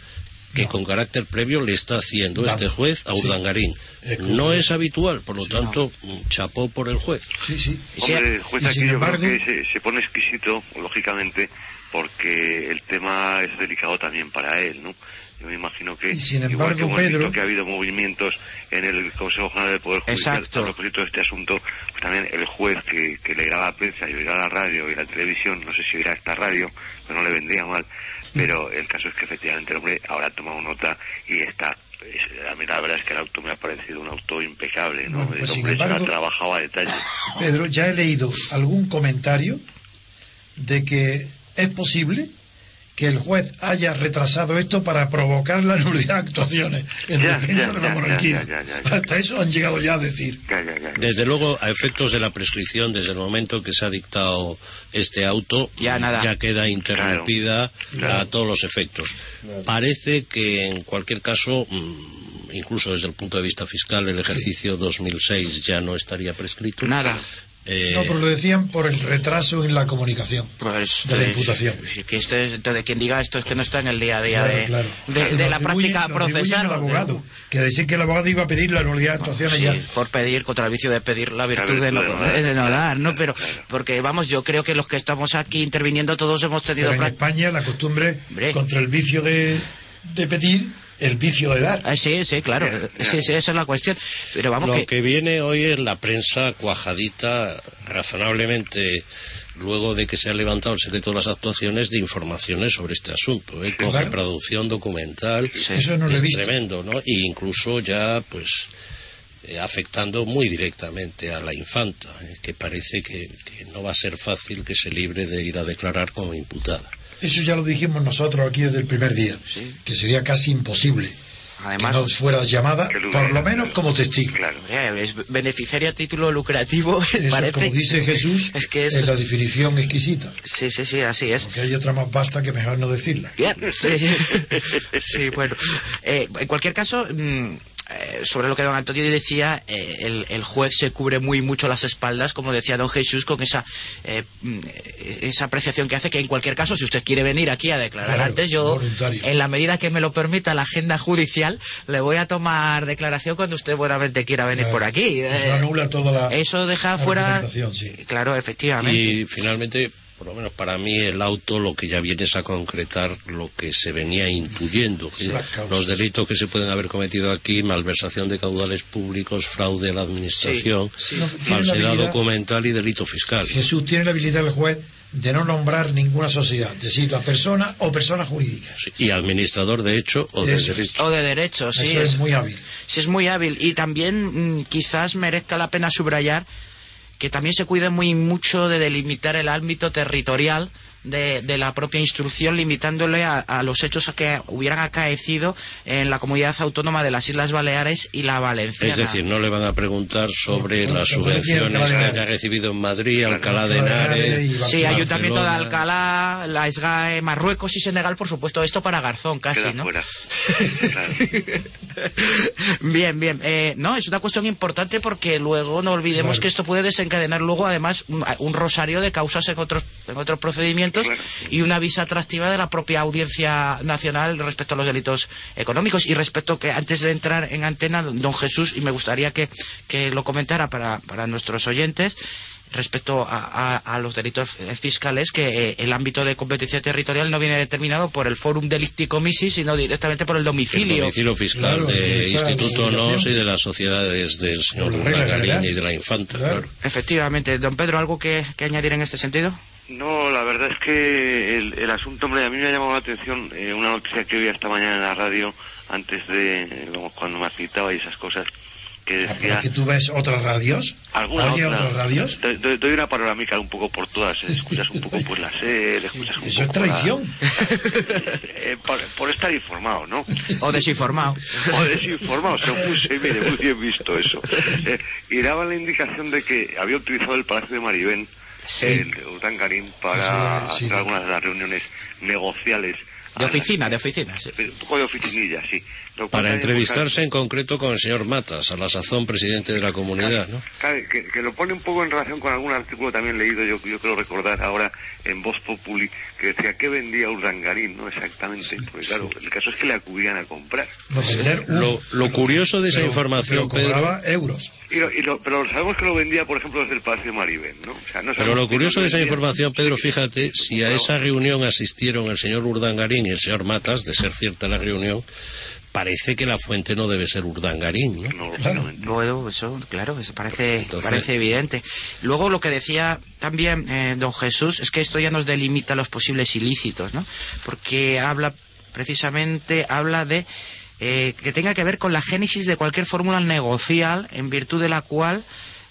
que 0.56 0.63
No. 0.63 0.70
con 0.70 0.86
carácter 0.86 1.25
previo 1.25 1.62
le 1.62 1.74
está 1.74 1.98
haciendo 1.98 2.46
este 2.46 2.67
juez 2.67 3.06
a 3.06 3.12
Sí. 3.12 3.20
Urdangarín. 3.20 3.74
No 4.22 4.53
es 4.53 4.72
habitual, 4.72 5.22
por 5.22 5.36
lo 5.36 5.46
tanto, 5.46 5.91
chapó 6.29 6.70
por 6.70 6.88
el 6.89 6.96
juez. 6.98 7.27
Sí, 7.46 7.60
sí. 7.60 7.77
Sí, 7.96 8.13
Hombre, 8.13 8.36
el 8.36 8.41
juez 8.41 8.65
aquí 8.65 8.79
yo 8.79 8.94
embargo- 8.94 9.17
creo 9.20 9.38
que 9.39 9.63
se, 9.65 9.72
se 9.72 9.82
pone 9.82 10.00
exquisito, 10.00 10.63
lógicamente, 10.82 11.50
porque 11.91 12.70
el 12.70 12.82
tema 12.84 13.41
es 13.44 13.58
delicado 13.60 14.00
también 14.00 14.32
para 14.32 14.60
él, 14.62 14.82
¿no? 14.82 14.96
Yo 15.39 15.48
me 15.48 15.53
imagino 15.53 15.96
que, 15.96 16.12
Y 16.12 16.17
sin 16.20 16.38
igual 16.50 16.75
que 16.75 16.82
embargo, 16.82 16.86
hemos 16.86 17.00
visto 17.01 17.17
Pedro- 17.20 17.32
que 17.32 17.39
ha 17.39 17.44
habido 17.44 17.63
movimientos 17.65 18.34
en 18.72 18.86
el 18.86 19.12
Consejo 19.13 19.50
General 19.51 19.72
del 19.72 19.79
Poder 19.82 20.01
Judicial 20.01 20.38
Exacto. 20.38 20.60
a 20.62 20.63
propósito 20.63 21.01
de 21.01 21.08
este 21.08 21.22
asunto, 21.22 21.62
pues 21.91 22.01
también 22.01 22.27
el 22.32 22.46
juez 22.46 22.84
que, 22.86 23.20
que 23.24 23.36
leerá 23.36 23.65
la 23.65 23.75
prensa 23.75 24.10
y 24.10 24.13
oirá 24.15 24.36
la 24.38 24.50
radio 24.50 24.89
y 24.89 24.96
la 24.96 25.06
televisión, 25.06 25.63
no 25.63 25.72
sé 25.74 25.84
si 25.84 25.98
oirá 25.98 26.13
esta 26.13 26.34
radio, 26.34 26.72
pero 27.08 27.20
no 27.22 27.25
le 27.29 27.32
vendría 27.36 27.63
mal, 27.65 27.86
pero 28.34 28.72
el 28.72 28.88
caso 28.88 29.10
es 29.10 29.13
que 29.13 29.25
efectivamente 29.25 29.74
el 29.74 29.77
hombre 29.77 30.01
ahora 30.08 30.27
ha 30.27 30.32
tomado 30.32 30.60
nota 30.62 30.98
y 31.27 31.38
está 31.39 31.77
es- 32.01 32.48
a 32.51 32.56
mí 32.56 32.65
la 32.65 32.79
verdad 32.79 32.98
es 33.00 33.03
que 33.06 33.13
el 33.13 33.20
auto 33.20 33.41
me 33.41 33.51
ha 33.51 33.56
parecido 33.56 34.00
un 34.01 34.08
auto 34.08 34.41
impecable, 34.41 35.10
¿no? 35.10 35.17
Bueno, 35.25 35.36
pues, 35.39 35.51
el 35.51 35.58
hombre 35.58 35.75
se 35.77 35.84
embargo- 35.84 36.03
ha 36.03 36.08
trabajado 36.08 36.53
a 36.56 36.62
detalle. 36.62 36.94
Pedro, 37.39 37.65
ya 37.67 37.88
he 37.88 37.94
leído 37.94 38.32
algún 38.51 38.88
comentario 38.88 39.60
de 40.58 40.84
que 40.86 41.27
es 41.56 41.70
posible 41.70 42.27
que 42.98 43.06
el 43.08 43.20
juez 43.20 43.54
haya 43.62 43.94
retrasado 43.94 44.58
esto 44.58 44.84
para 44.84 45.10
provocar 45.12 45.63
la 45.63 45.77
nulidad 45.77 46.16
de 46.24 46.30
actuaciones 46.30 46.84
en 47.08 47.22
Ya, 47.22 47.38
defensa 47.39 47.68
ya, 47.68 47.72
de 47.74 47.80
la 47.80 47.89
monarquía. 47.94 48.44
ya, 48.44 48.63
ya, 48.63 48.63
ya, 48.63 48.82
ya. 48.89 48.96
Hasta 48.98 49.18
eso 49.20 49.39
han 49.39 49.51
llegado 49.51 49.80
ya 49.80 49.94
a 49.94 49.98
decir. 50.00 50.39
Ya, 50.50 50.63
ya, 50.66 50.80
ya. 50.80 50.94
Desde 51.00 51.24
luego, 51.24 51.60
a 51.62 51.70
efectos 51.70 52.12
de 52.12 52.20
la 52.20 52.32
prescripción, 52.32 52.94
desde 52.94 53.12
el 53.12 53.18
momento 53.20 53.62
que 53.62 53.72
se 53.72 53.86
ha 53.86 53.92
dictado 53.92 54.58
este 54.94 55.25
auto, 55.27 55.70
Ya 55.77 56.00
nada. 56.00 56.38
queda 56.39 56.68
interrumpida 56.70 57.72
Claro. 57.92 58.13
a 58.16 58.25
todos 58.25 58.48
los 58.48 58.63
efectos. 58.63 59.12
Parece 59.66 60.25
que 60.25 60.66
en 60.66 60.82
cualquier 60.82 61.22
caso, 61.22 61.68
mm, 61.70 62.51
incluso 62.54 62.94
desde 62.94 63.06
el 63.08 63.13
punto 63.13 63.38
de 63.38 63.44
vista 63.44 63.68
fiscal, 63.68 64.10
el 64.10 64.18
ejercicio 64.18 64.75
2006 64.75 65.63
ya 65.63 65.82
no 65.82 65.96
estaría 65.96 66.34
prescrito. 66.34 66.88
Nada. 66.88 67.16
Eh, 67.69 67.91
No, 67.95 68.03
pero 68.03 68.19
lo 68.19 68.27
decían 68.27 68.67
por 68.69 68.88
el 68.88 68.97
retraso 69.00 69.65
en 69.65 69.74
la 69.75 69.86
comunicación. 69.88 70.47
Pues, 70.57 71.01
De 71.05 71.17
la 71.17 71.24
eh, 71.24 71.27
imputación. 71.29 71.75
Que 72.07 72.15
este, 72.15 72.53
entonces, 72.55 72.83
quien 72.83 72.97
diga 72.97 73.19
esto 73.19 73.39
es 73.39 73.45
que 73.45 73.55
no 73.55 73.62
está 73.62 73.79
en 73.81 73.88
el 73.88 74.00
día 74.00 74.19
a 74.19 74.21
día 74.21 74.43
Claro, 74.45 74.57
de, 74.57 74.65
claro. 74.65 74.88
de- 75.31 75.36
de 75.38 75.50
la 75.50 75.59
práctica 75.59 76.07
procesal. 76.07 76.67
al 76.67 76.74
abogado, 76.74 77.21
que 77.50 77.59
decir 77.59 77.86
que 77.86 77.95
el 77.95 78.01
abogado 78.01 78.27
iba 78.27 78.43
a 78.43 78.47
pedir 78.47 78.71
la 78.71 78.83
nulidad 78.83 79.13
de 79.13 79.17
actuaciones 79.17 79.57
Sí, 79.57 79.63
ya. 79.63 79.75
por 79.93 80.07
pedir, 80.07 80.43
contra 80.43 80.65
el 80.65 80.71
vicio 80.71 80.89
de 80.89 81.01
pedir 81.01 81.33
la 81.33 81.45
virtud 81.45 81.81
de 81.81 81.91
no, 81.91 82.01
de 82.01 82.95
no 82.97 83.15
Pero, 83.15 83.36
porque 83.67 84.00
vamos, 84.01 84.29
yo 84.29 84.43
creo 84.43 84.63
que 84.63 84.74
los 84.75 84.88
que 84.88 84.95
estamos 84.95 85.36
aquí 85.36 85.62
interviniendo 85.62 86.15
todos 86.17 86.41
hemos 86.43 86.63
tenido... 86.63 86.89
Pero 86.91 87.01
en 87.03 87.07
España 87.13 87.51
la 87.51 87.62
costumbre 87.63 88.17
Hombre. 88.29 88.51
contra 88.51 88.79
el 88.79 88.88
vicio 88.88 89.21
de, 89.21 89.57
de 90.15 90.27
pedir, 90.27 90.67
el 91.00 91.16
vicio 91.18 91.51
de 91.54 91.62
dar. 91.62 91.82
Ah, 91.84 91.96
sí, 91.96 92.24
sí, 92.25 92.42
claro, 92.42 92.68
sí, 93.00 93.22
sí, 93.22 93.34
esa 93.34 93.51
es 93.51 93.56
la 93.56 93.66
cuestión. 93.66 93.96
Pero 94.34 94.51
vamos 94.51 94.70
Lo 94.70 94.75
que... 94.75 94.86
que 94.86 95.01
viene 95.01 95.42
hoy 95.42 95.63
es 95.63 95.80
la 95.80 95.96
prensa 95.96 96.54
cuajadita 96.54 97.56
razonablemente 97.86 99.04
luego 99.56 99.96
de 99.96 100.06
que 100.08 100.18
se 100.18 100.30
ha 100.30 100.34
levantado 100.34 100.75
el 100.75 100.80
secreto 100.80 101.10
de 101.12 101.16
las 101.16 101.27
actuaciones 101.27 101.89
de 101.89 102.00
informaciones 102.00 102.74
sobre 102.74 102.94
este 102.94 103.12
asunto, 103.12 103.63
¿eh? 103.63 103.75
con 103.75 103.89
Claro. 103.92 104.06
reproducción 104.06 104.70
documental. 104.70 105.51
Eso 105.54 105.98
no 105.98 106.06
lo 106.08 106.12
he 106.12 106.16
es 106.16 106.22
visto. 106.22 106.39
tremendo, 106.42 106.84
¿no? 106.84 107.01
Y 107.06 107.25
incluso 107.27 107.80
ya, 107.80 108.22
pues, 108.30 108.68
eh, 109.48 109.60
afectando 109.60 110.25
muy 110.25 110.48
directamente 110.50 111.32
a 111.34 111.39
la 111.39 111.54
infanta, 111.56 112.10
¿eh? 112.22 112.38
que 112.42 112.54
parece 112.54 113.01
que, 113.01 113.27
que 113.46 113.66
no 113.74 113.82
va 113.82 113.92
a 113.92 113.96
ser 113.96 114.18
fácil 114.18 114.63
que 114.63 114.75
se 114.75 114.92
libre 114.92 115.25
de 115.25 115.42
ir 115.44 115.58
a 115.58 115.63
declarar 115.63 116.12
como 116.12 116.34
imputada. 116.36 116.89
Eso 117.21 117.41
ya 117.41 117.55
lo 117.55 117.63
dijimos 117.63 118.03
nosotros 118.03 118.47
aquí 118.47 118.62
desde 118.62 118.79
el 118.79 118.86
primer 118.86 119.13
día, 119.13 119.38
que 119.86 119.95
sería 119.95 120.24
casi 120.24 120.51
imposible 120.51 121.09
Además, 121.63 121.95
que 121.95 122.01
no 122.01 122.07
fuera 122.07 122.43
llamada, 122.43 122.88
por 123.12 123.31
lo 123.31 123.43
menos 123.43 123.69
como 123.69 123.93
testigo. 123.93 124.33
Claro. 124.36 124.57
es 124.95 125.15
beneficiaria 125.27 125.89
a 125.89 125.93
título 125.93 126.31
lucrativo, 126.31 127.01
Eso, 127.13 127.29
parece... 127.29 127.53
como 127.53 127.71
dice 127.71 128.05
Jesús, 128.05 128.51
Es 128.53 128.67
que 128.67 128.86
es... 128.86 128.93
es 128.93 129.07
la 129.07 129.15
definición 129.15 129.77
exquisita. 129.79 130.31
Sí, 130.43 130.69
sí, 130.69 130.86
sí, 130.86 131.01
así 131.01 131.31
es. 131.31 131.45
Porque 131.45 131.62
hay 131.62 131.74
otra 131.74 131.93
más 131.93 132.12
vasta 132.12 132.43
que 132.43 132.51
mejor 132.51 132.77
no 132.77 132.88
decirla. 132.88 133.31
Bien, 133.38 133.55
sí. 133.74 133.89
sí, 135.00 135.29
bueno. 135.29 135.55
Eh, 136.03 136.27
en 136.39 136.47
cualquier 136.47 136.74
caso, 136.74 137.07
mm, 137.12 137.55
eh, 137.89 138.22
sobre 138.24 138.48
lo 138.50 138.56
que 138.56 138.63
don 138.63 138.75
Antonio 138.75 139.03
decía, 139.10 139.63
eh, 139.67 139.96
el, 140.01 140.25
el 140.29 140.44
juez 140.44 140.74
se 140.77 140.91
cubre 140.91 141.20
muy 141.20 141.41
mucho 141.41 141.67
las 141.67 141.84
espaldas, 141.84 142.34
como 142.34 142.51
decía 142.51 142.77
don 142.77 142.89
Jesús, 142.89 143.24
con 143.25 143.41
esa 143.41 143.63
eh, 144.03 144.24
mm, 144.41 144.60
esa 145.22 145.46
apreciación 145.46 145.88
que 145.88 145.96
hace 145.96 146.10
que 146.10 146.20
en 146.20 146.27
cualquier 146.27 146.56
caso, 146.56 146.75
si 146.75 146.84
usted 146.84 147.03
quiere 147.03 147.24
venir 147.24 147.50
aquí 147.50 147.72
a 147.72 147.77
declarar 147.77 148.15
Claro, 148.15 148.29
antes, 148.29 148.50
yo, 148.50 148.75
voluntario. 148.75 149.22
en 149.24 149.38
la 149.38 149.48
medida 149.48 149.77
que 149.77 149.89
me 149.89 150.01
lo 150.01 150.12
permita 150.12 150.53
la 150.53 150.63
agenda 150.63 150.98
judicial, 150.98 151.60
le 151.88 152.00
voy 152.01 152.17
a 152.17 152.27
tomar 152.27 152.86
declaración 152.86 153.36
cuando 153.36 153.56
usted 153.56 153.75
buenamente 153.75 154.25
quiera 154.25 154.46
venir 154.46 154.65
Claro. 154.65 154.72
por 154.79 154.84
aquí. 154.84 155.22
Eso 155.22 155.53
anula 155.53 155.89
toda 155.89 156.12
la 156.12 156.36
eso 156.36 156.67
deja 156.67 156.98
fuera... 156.98 157.36
argumentación, 157.38 157.74
sí. 157.74 157.91
Claro, 158.08 158.36
efectivamente. 158.36 158.98
Y 159.00 159.25
finalmente, 159.25 159.91
por 160.17 160.27
lo 160.27 160.33
menos 160.33 160.51
para 160.53 160.77
mí, 160.77 160.97
el 160.97 161.21
auto 161.21 161.59
lo 161.59 161.75
que 161.75 161.88
ya 161.88 162.01
viene 162.01 162.24
es 162.24 162.36
a 162.36 162.43
concretar 162.43 163.15
lo 163.27 163.51
que 163.55 163.71
se 163.74 163.91
venía 163.91 164.29
intuyendo. 164.29 165.12
Sí, 165.17 165.27
causas. 165.27 165.69
los 165.69 165.86
delitos 165.88 166.27
que 166.27 166.36
se 166.36 166.47
pueden 166.47 166.69
haber 166.69 166.88
cometido 166.88 167.31
aquí, 167.31 167.62
malversación 167.63 168.27
de 168.29 168.39
caudales 168.39 168.83
públicos, 168.83 169.45
fraude 169.45 169.91
a 169.91 169.93
la 169.93 170.01
administración, 170.01 170.89
sí. 170.97 171.15
No, 171.17 171.27
falsedad 171.27 171.91
habilidad- 171.91 172.07
documental 172.07 172.65
y 172.65 172.71
delito 172.71 173.05
fiscal. 173.05 173.47
Jesús 173.47 173.86
tiene 173.86 174.05
la 174.05 174.12
habilidad 174.12 174.43
del 174.43 174.53
juez 174.53 174.79
de 175.12 175.31
no 175.33 175.45
nombrar 175.45 175.93
ninguna 175.93 176.27
sociedad, 176.27 176.71
es 176.75 176.81
decir, 176.83 177.09
la 177.12 177.21
persona 177.21 177.74
o 177.79 177.91
personas 177.93 178.27
jurídicas. 178.27 178.75
Sí, 178.77 178.91
Y 178.97 179.12
administrador 179.12 179.81
de 179.83 179.97
hecho 179.97 180.27
o 180.33 180.45
de 180.45 180.55
es. 180.55 180.67
derecho. 180.67 181.05
O 181.05 181.09
de 181.09 181.21
derecho, 181.21 181.71
sí. 181.71 181.88
Eso 181.91 182.01
es 182.01 182.17
muy 182.17 182.33
hábil. 182.33 182.57
Sí, 182.88 183.00
es 183.00 183.07
muy 183.07 183.27
hábil. 183.27 183.57
Y 183.62 183.74
también 183.74 184.57
mm, 184.59 184.65
quizás 184.65 185.15
merezca 185.15 185.57
la 185.57 185.69
pena 185.69 185.89
subrayar 185.91 186.45
que 187.17 187.29
también 187.29 187.53
se 187.53 187.65
cuide 187.65 187.89
muy 187.89 188.13
mucho 188.15 188.69
de 188.69 188.79
delimitar 188.79 189.36
el 189.36 189.50
ámbito 189.50 189.91
territorial 189.91 190.69
de, 191.03 191.41
de 191.41 191.57
la 191.57 191.74
propia 191.74 192.01
instrucción, 192.01 192.57
limitándole 192.57 193.24
a, 193.24 193.39
a 193.39 193.63
los 193.63 193.81
hechos 193.83 194.12
que 194.13 194.41
hubieran 194.47 194.79
acaecido 194.79 195.55
en 195.86 196.09
la 196.09 196.19
comunidad 196.19 196.53
autónoma 196.59 197.01
de 197.01 197.12
las 197.12 197.29
Islas 197.29 197.53
Baleares 197.53 198.09
y 198.12 198.24
la 198.24 198.39
Valenciana. 198.41 198.93
Es 198.93 199.00
decir, 199.00 199.24
no 199.24 199.39
le 199.39 199.47
van 199.47 199.63
a 199.63 199.71
preguntar 199.74 200.29
sobre 200.31 200.86
No, 200.88 200.95
las 200.95 201.07
subvenciones 201.07 201.89
que 201.91 201.95
haya 201.95 202.25
recibido 202.25 202.71
en 202.71 202.81
Madrid, 202.81 203.24
Alcalá 203.24 203.67
de 203.67 203.77
Henares. 203.77 204.51
Sí, 204.51 204.57
Barcelona. 204.59 204.89
Ayuntamiento 204.89 205.41
de. 205.43 205.47
Alcalá, 205.50 206.45
la 206.47 206.69
SGAE, 206.71 207.21
Marruecos 207.21 207.77
y 207.77 207.79
Senegal, 207.79 208.17
por 208.17 208.27
supuesto, 208.27 208.62
esto 208.63 208.81
para 208.81 209.00
Garzón 209.00 209.39
casi, 209.39 209.74
¿no? 209.74 209.83
fuera. 209.83 210.03
Claro. 210.91 211.13
Bien, 212.82 213.20
bien. 213.20 213.39
Eh, 213.44 213.74
no, 213.77 213.96
es 213.96 214.08
una 214.08 214.20
cuestión 214.20 214.46
importante 214.46 215.00
porque 215.00 215.39
luego 215.39 215.82
no 215.82 215.92
olvidemos 215.94 216.32
Claro. 216.32 216.42
que 216.42 216.48
esto 216.48 216.63
puede 216.63 216.84
desencadenar 216.84 217.42
luego 217.42 217.66
además 217.66 218.04
un, 218.08 218.24
un 218.39 218.54
rosario 218.54 219.01
de 219.01 219.12
causas 219.12 219.48
en 219.48 219.58
otros, 219.60 219.84
en 220.08 220.18
otros 220.18 220.39
procedimientos 220.39 221.08
Claro. 221.08 221.22
y 221.50 221.62
una 221.62 221.80
visa 221.80 222.04
atractiva 222.04 222.51
de 222.51 222.58
la 222.58 222.70
propia 222.70 223.01
audiencia 223.01 223.80
nacional 223.84 224.38
respecto 224.39 224.75
a 224.75 224.77
los 224.77 224.86
delitos 224.86 225.30
económicos. 225.56 226.06
Y 226.06 226.13
respecto 226.13 226.60
que 226.60 226.72
antes 226.72 227.01
de 227.01 227.12
entrar 227.12 227.48
en 227.51 227.63
antena, 227.63 228.01
don 228.04 228.34
Jesús, 228.34 228.74
y 228.75 228.82
me 228.82 228.92
gustaría 228.92 229.32
que, 229.32 229.50
que 229.88 230.12
lo 230.12 230.24
comentara 230.24 230.70
para, 230.70 231.00
para 231.08 231.27
nuestros 231.27 231.68
oyentes, 231.68 232.18
respecto 232.74 233.25
a, 233.27 233.75
a- 233.75 233.77
a 233.95 234.00
los 234.00 234.13
delitos 234.15 234.51
fiscales 234.79 235.31
que 235.31 235.69
eh, 235.69 235.75
el 235.79 235.93
ámbito 235.93 236.25
de 236.25 236.36
competencia 236.36 236.81
territorial 236.81 237.31
no 237.31 237.39
viene 237.39 237.57
determinado 237.57 238.09
por 238.09 238.27
el 238.27 238.36
Forum 238.36 238.67
Delicti 238.69 239.07
Comissi, 239.07 239.50
sino 239.50 239.75
directamente 239.77 240.25
por 240.25 240.36
el 240.36 240.41
El 240.41 240.45
domicilio. 240.45 241.01
domicilio 241.03 241.36
fiscal 241.36 241.77
Claro, 241.77 241.86
de 241.86 242.29
Instituto. 242.29 242.91
NOS 242.91 243.25
y 243.25 243.33
de 243.33 243.43
las 243.43 243.62
sociedades 243.62 244.39
del 244.39 244.62
señor 244.62 244.91
general. 245.03 245.65
y 245.65 245.74
de 245.74 245.81
la 245.81 245.93
infanta. 245.93 246.38
Claro. 246.38 246.62
claro. 246.62 246.74
Efectivamente. 246.83 247.57
Don 247.59 247.75
Pedro, 247.75 247.97
¿algo 248.00 248.19
que, 248.19 248.45
que 248.55 248.65
añadir 248.65 248.93
en 248.93 249.01
este 249.01 249.17
sentido? 249.17 249.57
No, 249.89 250.29
la 250.29 250.43
verdad 250.43 250.69
es 250.71 250.79
que 250.79 251.57
el, 251.57 251.74
el 251.79 251.89
asunto, 251.89 252.25
hombre, 252.25 252.43
a 252.43 252.50
mí 252.50 252.57
me 252.57 252.67
ha 252.67 252.71
llamado 252.71 252.91
la 252.91 252.97
atención 252.97 253.50
eh, 253.55 253.74
una 253.74 253.89
noticia 253.91 254.25
que 254.25 254.38
vi 254.38 254.47
esta 254.47 254.67
mañana 254.67 254.95
en 254.95 255.01
la 255.01 255.15
radio, 255.15 255.53
antes 255.89 256.27
de, 256.27 256.89
cuando 257.15 257.39
me 257.39 257.50
citaba 257.50 257.93
y 257.93 257.97
esas 257.97 258.17
cosas, 258.17 258.45
que 259.07 259.15
pero 259.19 259.33
decía 259.33 259.55
es 259.55 259.63
que 259.63 259.69
tú 259.69 259.85
ves 259.85 260.11
otras 260.13 260.41
radios. 260.43 260.95
algunas 261.13 261.53
Oye, 261.53 261.65
otras. 261.65 261.93
radios. 261.93 262.39
Doy, 262.41 262.57
doy- 262.57 262.77
doy 262.77 262.91
una 262.91 263.07
panorámica 263.07 263.57
un 263.59 263.69
poco 263.69 263.89
por 263.89 264.05
todas. 264.07 264.43
eh, 264.43 264.47
Escuchas 264.49 264.89
un 264.89 264.99
poco 265.01 265.17
pues 265.25 265.39
la 265.39 265.49
SER, 265.59 266.05
escuchas 266.05 266.37
un 266.37 266.43
Eso 266.43 266.61
es 266.61 266.67
poco 266.67 266.79
la- 266.81 266.85
traición. 266.87 267.33
Eh, 268.55 268.77
por, 268.85 268.99
por 269.17 269.29
estar 269.29 269.53
informado, 269.53 270.05
¿no? 270.07 270.25
O 270.59 270.71
desinformado. 270.71 271.35
O 271.73 271.83
desinformado, 271.85 272.57
se 272.59 272.71
puse, 272.71 273.19
mire, 273.19 273.41
muy 273.41 273.57
bien 273.57 273.79
visto 273.81 274.17
eso. 274.19 274.41
Eh, 274.85 274.99
y 275.29 275.41
daban 275.41 275.69
la 275.69 275.75
indicación 275.75 276.29
de 276.31 276.43
que 276.43 276.75
había 276.79 276.97
utilizado 276.97 277.35
el 277.35 277.45
Palacio 277.45 277.75
de 277.75 277.81
Maribén, 277.81 278.27
el 278.81 279.15
Urdangarín, 279.33 279.89
para 280.01 280.69
Sí, 280.71 280.79
sí. 280.79 280.85
hacer 280.85 280.97
algunas 280.97 281.23
de 281.23 281.29
las 281.31 281.41
reuniones 281.43 281.83
negociales. 282.21 282.97
De 283.37 283.45
oficina, 283.45 283.89
de 283.89 283.95
oficina, 283.97 284.37
sí. 284.39 284.49
Un 284.57 284.71
poco 284.79 284.97
de 284.97 285.03
oficinilla, 285.03 285.61
sí. 285.69 285.81
Para 286.29 286.53
entrevistarse 286.53 287.24
en 287.24 287.29
concreto 287.29 287.77
con 287.77 287.93
el 287.93 288.00
señor 288.00 288.25
Matas, 288.25 288.71
a 288.71 288.77
la 288.77 288.89
sazón 288.89 289.25
presidente 289.25 289.74
de 289.74 289.79
la 289.81 289.91
comunidad, 289.93 290.47
¿no? 290.47 290.62
Claro, 290.79 291.00
que, 291.12 291.25
que 291.27 291.41
lo 291.41 291.53
pone 291.53 291.74
un 291.74 291.79
poco 291.81 292.03
en 292.03 292.09
relación 292.12 292.39
con 292.39 292.51
algún 292.51 292.71
artículo 292.71 293.12
también 293.12 293.38
leído, 293.38 293.63
yo, 293.63 293.79
yo 293.86 294.00
creo 294.00 294.15
recordar 294.15 294.62
ahora 294.63 294.91
en 295.25 295.41
Voz 295.41 295.59
Populi, 295.59 296.09
que 296.39 296.47
decía 296.47 296.75
que 296.77 296.89
vendía 296.89 297.29
Urdangarín, 297.29 297.97
¿no? 297.97 298.07
Exactamente. 298.07 298.77
Porque 298.91 299.05
claro, 299.07 299.29
el 299.41 299.50
caso 299.50 299.69
es 299.69 299.75
que 299.75 299.86
le 299.86 299.93
acudían 299.93 300.38
a 300.38 300.43
comprar. 300.45 300.88
No 301.09 301.21
un- 301.21 301.79
Lo, 301.79 302.01
lo 302.13 302.31
curioso 302.31 302.81
de 302.81 302.89
esa 302.89 302.97
pero- 303.00 303.07
información, 303.07 303.69
pero 303.69 303.83
Pedro, 303.83 303.93
cobraba 304.01 304.21
euros. 304.25 304.71
Y 304.89 304.95
lo, 304.95 305.12
y 305.12 305.21
lo- 305.21 305.39
pero 305.43 305.67
sabemos 305.69 305.97
que 305.97 306.05
lo 306.05 306.13
vendía, 306.15 306.45
por 306.45 306.57
ejemplo, 306.57 306.81
desde 306.81 306.95
el 306.95 307.01
Palacio 307.01 307.31
de 307.31 307.38
Maribén, 307.38 307.75
¿no? 307.86 307.91
O 307.91 308.12
sea, 308.12 308.21
no 308.21 308.33
Pero 308.36 308.55
lo 308.55 308.67
curioso 308.69 309.01
de 309.01 309.07
esa 309.07 309.19
información, 309.19 309.74
Pedro, 309.74 309.97
fíjate, 309.97 310.51
si 310.53 310.81
a 310.83 310.91
esa 310.95 311.17
reunión 311.19 311.63
asistieron 311.63 312.29
el 312.31 312.38
señor 312.38 312.65
Urdangarín 312.65 313.25
y 313.25 313.29
el 313.31 313.39
señor 313.39 313.65
Matas, 313.65 314.05
de 314.05 314.13
ser 314.13 314.31
cierta 314.31 314.67
la 314.69 314.77
reunión, 314.77 315.21
parece 315.98 316.36
que 316.36 316.46
la 316.46 316.60
fuente 316.60 316.96
no 316.96 317.08
debe 317.08 317.25
ser 317.25 317.44
Urdangarín, 317.44 318.22
¿no? 318.22 318.30
No, 318.30 318.48
lógicamente. 318.50 319.08
Bueno, 319.08 319.50
eso, 319.50 319.80
claro, 319.89 320.20
eso 320.20 320.32
parece, 320.36 320.82
Entonces- 320.82 321.10
parece 321.10 321.34
evidente. 321.34 321.82
Luego 322.22 322.51
lo 322.51 322.60
que 322.60 322.70
decía 322.70 323.20
también 323.39 323.89
eh, 323.89 324.16
don 324.16 324.32
Jesús 324.32 324.80
es 324.80 324.92
que 324.92 325.01
esto 325.01 325.18
ya 325.18 325.32
nos 325.32 325.48
delimita 325.48 325.96
los 325.96 326.08
posibles 326.08 326.56
ilícitos, 326.56 327.16
¿no? 327.16 327.25
Porque 327.66 328.20
habla, 328.20 328.54
precisamente, 328.94 329.88
habla 329.89 330.24
de 330.25 330.46
eh, 331.00 331.34
que 331.42 331.51
tenga 331.51 331.74
que 331.74 331.84
ver 331.84 331.98
con 331.98 332.13
la 332.13 332.22
génesis 332.22 332.68
de 332.68 332.77
cualquier 332.77 333.08
fórmula 333.08 333.39
negocial 333.39 334.27
en 334.32 334.51
virtud 334.51 334.80
de 334.80 334.89
la 334.89 335.01
cual 335.01 335.44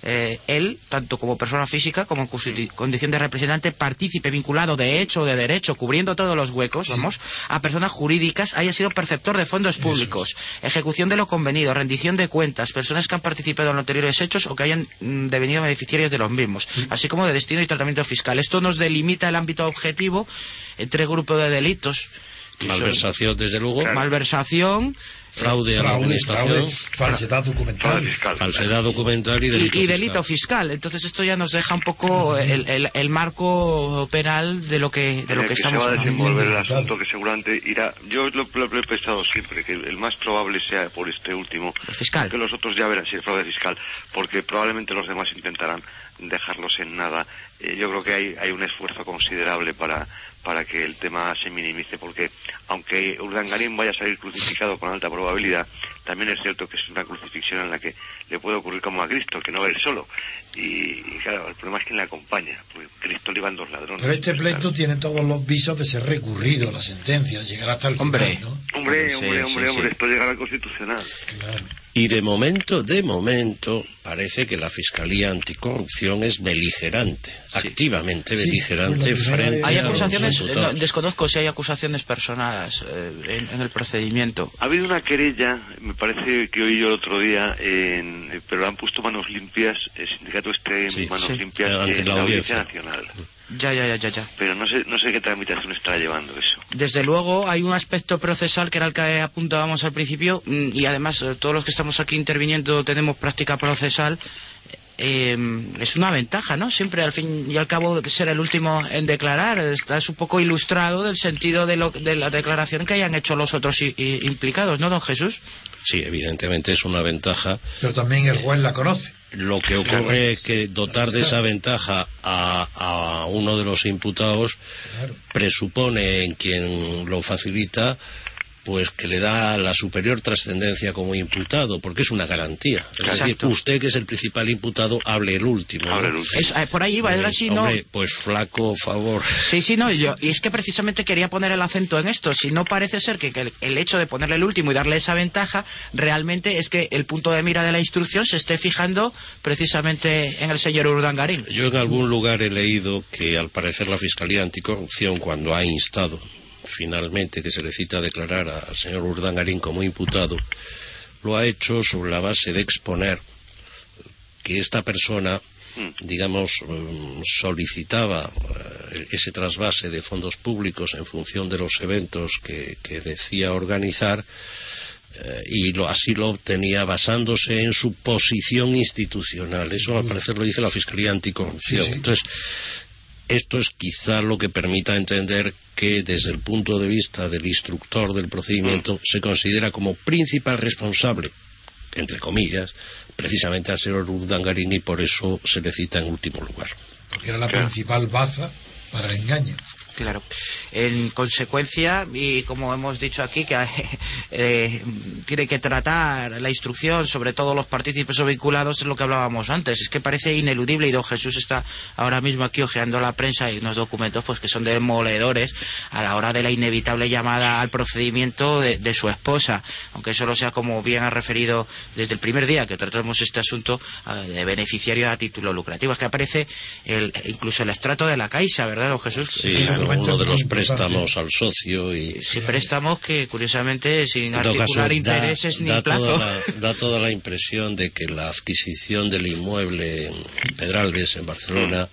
eh, 0.08 0.38
él, 0.46 0.78
tanto 0.88 1.18
como 1.18 1.36
persona 1.36 1.66
física 1.66 2.04
como 2.04 2.22
en 2.22 2.68
condición 2.68 3.10
de 3.10 3.18
representante, 3.18 3.72
partícipe 3.72 4.30
vinculado 4.30 4.76
de 4.76 5.00
hecho 5.00 5.22
o 5.22 5.24
de 5.24 5.34
derecho, 5.34 5.74
cubriendo 5.74 6.14
todos 6.14 6.36
los 6.36 6.50
huecos, 6.50 6.90
vamos, 6.90 7.18
a 7.48 7.60
personas 7.60 7.90
jurídicas, 7.90 8.54
haya 8.54 8.72
sido 8.72 8.90
perceptor 8.90 9.36
de 9.36 9.44
fondos 9.46 9.78
públicos, 9.78 10.36
ejecución 10.62 11.08
de 11.08 11.16
lo 11.16 11.26
convenido, 11.26 11.74
rendición 11.74 12.16
de 12.16 12.28
cuentas, 12.28 12.70
personas 12.70 13.08
que 13.08 13.16
han 13.16 13.20
participado 13.20 13.70
en 13.70 13.76
los 13.76 13.82
anteriores 13.82 14.20
hechos 14.20 14.46
o 14.46 14.54
que 14.54 14.62
hayan 14.62 14.86
mm, 15.00 15.26
devenido 15.26 15.62
beneficiarios 15.62 16.12
de 16.12 16.18
los 16.18 16.30
mismos, 16.30 16.68
así 16.88 17.08
como 17.08 17.26
de 17.26 17.32
destino 17.32 17.60
y 17.60 17.66
tratamiento 17.66 18.04
fiscal. 18.04 18.38
Esto 18.38 18.60
nos 18.60 18.78
delimita 18.78 19.28
el 19.28 19.34
ámbito 19.34 19.66
objetivo 19.66 20.28
entre 20.78 21.04
grupos 21.06 21.38
de 21.38 21.50
delitos. 21.50 22.10
son 22.60 22.68
Malversación, 22.68 23.36
desde 23.36 23.58
luego, 23.58 23.84
malversación, 23.92 24.94
fraude 25.36 25.78
a 25.78 25.82
la 25.82 25.94
administración, 25.94 26.48
fraude, 26.48 26.72
falsedad 26.96 27.44
documental. 27.44 28.02
Fiscal. 28.06 28.36
falsedad 28.36 28.82
documental 28.82 29.44
y 29.44 29.48
delito, 29.50 29.78
y 29.78 29.86
delito 29.86 30.22
fiscal. 30.22 30.70
Entonces 30.70 31.04
esto 31.04 31.22
ya 31.24 31.36
nos 31.36 31.50
deja 31.50 31.74
un 31.74 31.80
poco 31.82 32.36
el, 32.38 32.68
el- 32.68 32.90
el 32.94 33.08
marco 33.10 34.08
penal 34.10 34.66
de 34.68 34.78
lo 34.78 34.90
que 34.90 35.24
de 35.26 35.34
lo 35.34 35.42
que 35.42 35.48
se 35.48 35.54
estamos 35.54 35.86
va 35.86 35.90
a 35.92 35.96
desenvolver 35.96 36.46
el 36.46 36.56
asunto 36.56 36.96
que 36.98 37.04
seguramente 37.04 37.60
irá 37.66 37.92
yo 38.08 38.30
lo, 38.30 38.46
lo- 38.54 38.66
lo 38.66 38.78
he 38.78 38.82
pensado 38.82 39.22
siempre 39.24 39.62
que 39.62 39.72
el 39.72 39.96
más 39.98 40.16
probable 40.16 40.60
sea 40.60 40.88
por 40.88 41.08
este 41.08 41.34
último 41.34 41.74
El 41.88 41.94
fiscal. 41.94 42.30
que 42.30 42.38
los 42.38 42.52
otros 42.52 42.74
ya 42.76 42.86
verán 42.88 43.04
si 43.06 43.16
es 43.16 43.22
fraude 43.24 43.44
fiscal 43.44 43.76
porque 44.12 44.42
probablemente 44.42 44.94
los 44.94 45.06
demás 45.06 45.28
intentarán 45.36 45.82
dejarlos 46.18 46.72
en 46.80 46.96
nada 46.96 47.26
Eh, 47.58 47.74
yo 47.80 47.88
creo 47.88 48.04
que 48.04 48.12
hay, 48.12 48.34
hay 48.38 48.50
un 48.52 48.62
esfuerzo 48.62 49.02
considerable 49.02 49.72
para 49.72 50.06
para 50.46 50.64
que 50.64 50.84
el 50.84 50.94
tema 50.94 51.34
se 51.34 51.50
minimice 51.50 51.98
porque 51.98 52.30
aunque 52.68 53.18
Urdangarín 53.20 53.76
vaya 53.76 53.90
a 53.90 53.94
salir 53.94 54.16
crucificado 54.16 54.78
con 54.78 54.92
alta 54.92 55.10
probabilidad 55.10 55.66
también 56.04 56.30
es 56.30 56.40
cierto 56.40 56.68
que 56.68 56.76
es 56.76 56.88
una 56.88 57.02
crucifixión 57.02 57.62
en 57.62 57.70
la 57.72 57.80
que 57.80 57.92
le 58.30 58.38
puede 58.38 58.56
ocurrir 58.56 58.80
como 58.80 59.02
a 59.02 59.08
Cristo 59.08 59.40
que 59.40 59.50
no 59.50 59.58
va 59.60 59.66
a 59.66 59.70
ir 59.70 59.80
solo 59.80 60.06
y, 60.54 61.00
y 61.02 61.18
claro 61.24 61.48
el 61.48 61.54
problema 61.56 61.78
es 61.78 61.84
quién 61.84 61.96
le 61.96 62.04
acompaña 62.04 62.56
porque 62.72 62.86
Cristo 63.00 63.32
le 63.32 63.40
iban 63.40 63.56
dos 63.56 63.68
ladrones 63.72 64.02
Pero 64.02 64.12
este 64.14 64.34
pleito 64.34 64.60
claro. 64.60 64.72
tiene 64.72 64.96
todos 64.96 65.24
los 65.24 65.44
visos 65.44 65.76
de 65.76 65.84
ser 65.84 66.04
recurrido, 66.06 66.70
la 66.70 66.80
sentencia, 66.80 67.42
llegar 67.42 67.70
hasta 67.70 67.88
el 67.88 67.96
Hombre. 67.98 68.24
final, 68.24 68.42
¿no? 68.42 68.78
Hombre, 68.78 69.08
Sí, 69.10 69.14
hombre, 69.16 69.38
sí, 69.38 69.42
hombre, 69.42 69.64
sí. 69.64 69.70
hombre, 69.74 69.88
esto 69.90 70.06
llegará 70.06 70.30
al 70.30 70.36
Constitucional. 70.38 71.04
Claro. 71.40 71.64
Y 71.98 72.08
de 72.08 72.20
momento, 72.20 72.82
de 72.82 73.02
momento, 73.02 73.82
parece 74.02 74.46
que 74.46 74.58
la 74.58 74.68
Fiscalía 74.68 75.30
Anticorrupción 75.30 76.22
es 76.24 76.42
beligerante, 76.42 77.32
activamente 77.54 78.36
Sí, 78.36 78.44
beligerante 78.44 79.16
fue 79.16 79.30
la 79.30 79.36
primera 79.36 79.48
frente. 79.48 79.62
Hay 79.64 79.76
a 79.78 79.82
los 79.82 80.02
acusaciones, 80.02 80.42
no, 80.54 80.72
desconozco 80.74 81.26
si 81.26 81.38
hay 81.38 81.46
acusaciones 81.46 82.02
personadas 82.02 82.84
eh, 82.86 83.38
en, 83.38 83.48
en 83.54 83.60
el 83.62 83.70
procedimiento. 83.70 84.52
Ha 84.58 84.66
habido 84.66 84.84
una 84.84 85.00
querella, 85.00 85.58
me 85.80 85.94
parece 85.94 86.50
que 86.50 86.62
oí 86.64 86.78
yo 86.80 86.88
el 86.88 86.92
otro 86.92 87.18
día, 87.18 87.56
en, 87.58 88.42
pero 88.46 88.60
le 88.60 88.68
han 88.68 88.76
puesto 88.76 89.00
manos 89.00 89.30
limpias, 89.30 89.78
el 89.94 90.06
sindicato 90.06 90.50
este 90.50 90.90
Sí, 90.90 91.06
manos 91.06 91.28
sí. 91.28 91.38
limpias 91.38 91.70
Ante 91.72 92.00
en 92.00 92.08
la 92.08 92.14
la 92.16 92.22
Audiencia 92.24 92.60
audiencia. 92.60 92.82
Nacional. 92.82 93.06
Ya, 93.58 93.72
ya, 93.72 93.86
ya, 93.86 93.94
ya, 93.96 94.08
ya. 94.08 94.24
Pero 94.38 94.54
no 94.56 94.66
sé, 94.66 94.82
no 94.88 94.98
sé 94.98 95.12
qué 95.12 95.20
tramitación 95.20 95.70
estará 95.72 95.98
llevando 95.98 96.32
eso. 96.36 96.60
Desde 96.74 97.04
luego 97.04 97.48
hay 97.48 97.62
un 97.62 97.72
aspecto 97.72 98.18
procesal 98.18 98.70
que 98.70 98.78
era 98.78 98.86
el 98.88 98.92
que 98.92 99.20
apuntábamos 99.20 99.84
al 99.84 99.92
principio 99.92 100.42
mm, 100.46 100.70
y 100.74 100.84
además 100.86 101.22
eh, 101.22 101.36
todos 101.38 101.54
los 101.54 101.64
que 101.64 101.70
estamos 101.70 102.00
aquí 102.00 102.16
interviniendo 102.16 102.82
tenemos 102.84 103.16
práctica 103.16 103.56
procesal. 103.56 104.18
eh, 104.98 105.36
es 105.78 105.96
una 105.96 106.10
ventaja, 106.10 106.56
¿no? 106.56 106.70
Siempre 106.70 107.02
al 107.02 107.12
fin 107.12 107.46
y 107.50 107.56
al 107.58 107.66
cabo 107.66 108.00
de 108.00 108.08
ser 108.10 108.28
el 108.28 108.40
último 108.40 108.82
en 108.90 109.06
declarar. 109.06 109.58
Estás 109.58 110.08
un 110.08 110.14
poco 110.16 110.40
ilustrado 110.40 111.02
del 111.04 111.16
sentido 111.16 111.66
de, 111.66 111.76
lo, 111.76 111.90
de 111.90 112.16
la 112.16 112.30
declaración 112.30 112.84
que 112.86 112.94
hayan 112.94 113.14
hecho 113.14 113.36
los 113.36 113.52
otros 113.54 113.80
i- 113.82 113.94
i- 113.96 114.26
implicados, 114.26 114.80
¿no, 114.80 114.88
don 114.90 115.00
Jesús? 115.00 115.40
Sí, 115.84 116.02
evidentemente 116.02 116.72
es 116.72 116.84
una 116.84 117.02
ventaja. 117.02 117.58
Pero 117.80 117.92
también 117.92 118.26
el 118.26 118.38
juez 118.38 118.58
la 118.60 118.72
conoce. 118.72 119.12
Lo 119.36 119.60
que 119.60 119.76
ocurre 119.76 120.32
es 120.32 120.42
que 120.42 120.68
dotar 120.68 121.10
de 121.10 121.20
esa 121.20 121.40
ventaja 121.40 122.08
a, 122.22 122.68
a 122.74 123.26
uno 123.26 123.58
de 123.58 123.64
los 123.64 123.84
imputados 123.84 124.56
presupone 125.32 126.24
en 126.24 126.34
quien 126.34 127.08
lo 127.08 127.20
facilita 127.22 127.98
pues 128.66 128.90
que 128.90 129.06
le 129.08 129.20
da 129.20 129.56
la 129.56 129.72
superior 129.72 130.20
trascendencia 130.20 130.92
como 130.92 131.14
imputado, 131.14 131.78
porque 131.78 132.02
es 132.02 132.10
una 132.10 132.26
garantía. 132.26 132.84
Es 132.98 133.18
decir, 133.20 133.36
usted 133.44 133.80
que 133.80 133.86
es 133.86 133.94
el 133.94 134.04
principal 134.04 134.50
imputado, 134.50 134.98
hable 135.04 135.36
el 135.36 135.44
último. 135.44 135.88
Hable 135.90 136.08
el 136.08 136.16
último. 136.16 136.40
Es- 136.40 136.50
eh, 136.50 136.66
por 136.70 136.82
ahí 136.82 136.96
iba, 136.96 137.14
era 137.14 137.28
así, 137.28 137.48
¿no? 137.48 137.62
Hombre, 137.62 137.86
pues 137.90 138.12
flaco 138.12 138.74
favor. 138.76 139.22
Sí, 139.48 139.62
sí, 139.62 139.76
no, 139.76 139.90
y 139.92 139.98
yo, 139.98 140.16
y 140.20 140.28
es 140.30 140.40
que 140.40 140.50
precisamente 140.50 141.04
quería 141.04 141.30
poner 141.30 141.52
el 141.52 141.62
acento 141.62 141.98
en 141.98 142.08
esto. 142.08 142.34
Si 142.34 142.50
no 142.50 142.64
parece 142.64 143.00
ser 143.00 143.18
que, 143.18 143.30
que 143.32 143.42
el, 143.42 143.52
el 143.60 143.78
hecho 143.78 143.98
de 143.98 144.06
ponerle 144.06 144.34
el 144.34 144.44
último 144.44 144.72
y 144.72 144.74
darle 144.74 144.96
esa 144.96 145.14
ventaja, 145.14 145.64
realmente 145.94 146.58
es 146.58 146.68
que 146.68 146.88
el 146.90 147.04
punto 147.06 147.30
de 147.30 147.42
mira 147.44 147.62
de 147.62 147.70
la 147.72 147.78
instrucción 147.78 148.26
se 148.26 148.36
esté 148.36 148.58
fijando 148.58 149.14
precisamente 149.42 150.42
en 150.44 150.50
el 150.50 150.58
señor 150.58 150.86
Urdangarín. 150.88 151.44
Yo 151.46 151.66
en 151.66 151.76
algún 151.76 152.08
lugar 152.10 152.42
he 152.42 152.50
leído 152.50 153.04
que 153.12 153.38
al 153.38 153.48
parecer 153.48 153.86
la 153.88 153.96
Fiscalía 153.96 154.42
Anticorrupción, 154.42 155.18
cuando 155.18 155.54
ha 155.54 155.64
instado 155.64 156.18
finalmente 156.66 157.42
que 157.42 157.50
se 157.50 157.62
le 157.62 157.72
cita 157.72 157.98
a 157.98 158.02
declarar 158.02 158.48
al 158.48 158.76
señor 158.76 159.02
Urdangarín 159.02 159.60
como 159.60 159.82
imputado, 159.82 160.36
lo 161.22 161.36
ha 161.36 161.46
hecho 161.46 161.82
sobre 161.82 162.10
la 162.10 162.20
base 162.20 162.52
de 162.52 162.60
exponer 162.60 163.18
que 164.42 164.58
esta 164.58 164.82
persona, 164.82 165.40
digamos, 166.00 166.60
mm, 166.66 167.22
solicitaba 167.24 168.22
eh, 168.24 169.06
ese 169.10 169.32
trasvase 169.32 169.90
de 169.90 170.02
fondos 170.02 170.36
públicos 170.36 170.94
en 170.94 171.04
función 171.04 171.48
de 171.48 171.58
los 171.58 171.80
eventos 171.80 172.38
que, 172.42 172.78
que 172.82 173.00
decía 173.00 173.52
organizar 173.52 174.24
eh, 175.24 175.44
y 175.46 175.72
lo, 175.72 175.88
así 175.88 176.14
lo 176.14 176.28
obtenía 176.28 176.84
basándose 176.84 177.62
en 177.62 177.72
su 177.72 177.94
posición 177.94 178.74
institucional. 178.76 179.72
Eso 179.72 179.96
al 179.96 180.04
parecer 180.04 180.36
lo 180.36 180.44
dice 180.44 180.60
la 180.60 180.70
Fiscalía 180.70 181.10
Anticorrupción. 181.10 181.82
Sí, 181.84 181.90
sí. 181.90 181.96
Entonces, 181.96 182.24
esto 183.28 183.58
es 183.58 183.70
quizá 183.70 184.22
lo 184.22 184.38
que 184.38 184.48
permita 184.48 184.96
entender 184.96 185.52
que 185.74 186.02
desde 186.02 186.30
el 186.30 186.38
punto 186.38 186.78
de 186.78 186.88
vista 186.88 187.28
del 187.28 187.46
instructor 187.46 188.12
del 188.12 188.28
procedimiento 188.28 189.00
se 189.04 189.20
considera 189.20 189.70
como 189.70 189.94
principal 189.94 190.58
responsable, 190.58 191.30
entre 191.94 192.18
comillas, 192.18 192.72
precisamente 193.14 193.72
al 193.72 193.78
señor 193.78 194.08
Urdangarín 194.08 194.72
y 194.72 194.80
por 194.80 195.00
eso 195.00 195.40
se 195.44 195.60
le 195.60 195.72
cita 195.72 195.98
en 195.98 196.04
último 196.04 196.40
lugar. 196.40 196.68
Porque 197.10 197.30
era 197.30 197.38
la 197.38 197.48
principal 197.48 198.06
baza 198.06 198.50
para 198.92 199.10
el 199.10 199.16
engaño. 199.20 199.56
Claro. 199.96 200.22
En 200.72 201.08
consecuencia, 201.10 202.06
y 202.12 202.42
como 202.42 202.72
hemos 202.74 203.00
dicho 203.00 203.22
aquí, 203.22 203.46
que 203.46 203.56
eh, 204.30 204.82
tiene 205.24 205.46
que 205.46 205.58
tratar 205.58 206.32
la 206.40 206.48
instrucción 206.50 207.06
sobre 207.06 207.32
todos 207.32 207.56
los 207.56 207.64
partícipes 207.64 208.18
o 208.18 208.26
vinculados, 208.26 208.80
es 208.80 208.86
lo 208.86 208.94
que 208.94 209.04
hablábamos 209.04 209.48
antes. 209.48 209.80
Es 209.80 209.88
que 209.88 210.00
parece 210.00 210.34
ineludible 210.34 210.86
y 210.86 210.92
don 210.92 211.02
Jesús 211.02 211.36
está 211.36 211.64
ahora 211.96 212.20
mismo 212.20 212.44
aquí 212.44 212.60
ojeando 212.60 213.00
la 213.00 213.12
prensa 213.12 213.50
y 213.50 213.58
unos 213.58 213.76
documentos 213.76 214.22
pues 214.22 214.38
que 214.38 214.48
son 214.48 214.64
demoledores 214.64 215.54
a 215.90 216.02
la 216.02 216.14
hora 216.16 216.34
de 216.34 216.42
la 216.42 216.50
inevitable 216.50 217.08
llamada 217.08 217.62
al 217.62 217.70
procedimiento 217.70 218.60
de, 218.60 218.94
su 218.94 219.08
esposa. 219.08 219.62
Aunque 219.94 220.12
solo 220.12 220.34
sea 220.34 220.50
como 220.50 220.82
bien 220.82 221.02
ha 221.04 221.10
referido 221.10 221.66
desde 221.94 222.14
el 222.14 222.20
primer 222.20 222.46
día 222.46 222.66
que 222.66 222.76
tratamos 222.76 223.22
este 223.22 223.40
asunto 223.40 223.80
eh, 224.08 224.28
de 224.28 224.44
beneficiario 224.44 225.10
a 225.10 225.16
título 225.16 225.54
lucrativo. 225.54 225.92
Es 225.92 225.98
que 225.98 226.04
aparece 226.04 226.46
el, 226.84 227.12
incluso 227.24 227.62
el 227.62 227.70
estrato 227.70 228.06
de 228.06 228.16
la 228.16 228.28
Caixa, 228.28 228.66
¿verdad, 228.66 228.90
don 228.90 229.00
Jesús? 229.00 229.30
Sí, 229.30 229.66
uno 229.88 230.16
de 230.16 230.26
los 230.26 230.44
préstamos 230.44 231.16
al 231.16 231.28
socio 231.30 231.94
y... 231.94 232.22
Sí, 232.22 232.40
préstamos 232.40 232.98
que 232.98 233.28
curiosamente 233.28 234.06
sin 234.06 234.34
articular 234.34 234.92
intereses 234.92 235.60
ni 235.60 235.70
plazo. 235.82 236.20
da 236.60 236.74
toda 236.74 236.98
la 236.98 237.10
impresión 237.10 237.76
de 237.76 237.90
que 237.90 238.06
la 238.06 238.28
adquisición 238.28 239.10
del 239.10 239.26
inmueble 239.26 240.06
en 240.06 240.14
Pedralbes, 240.56 241.16
en 241.16 241.26
Barcelona, 241.26 241.88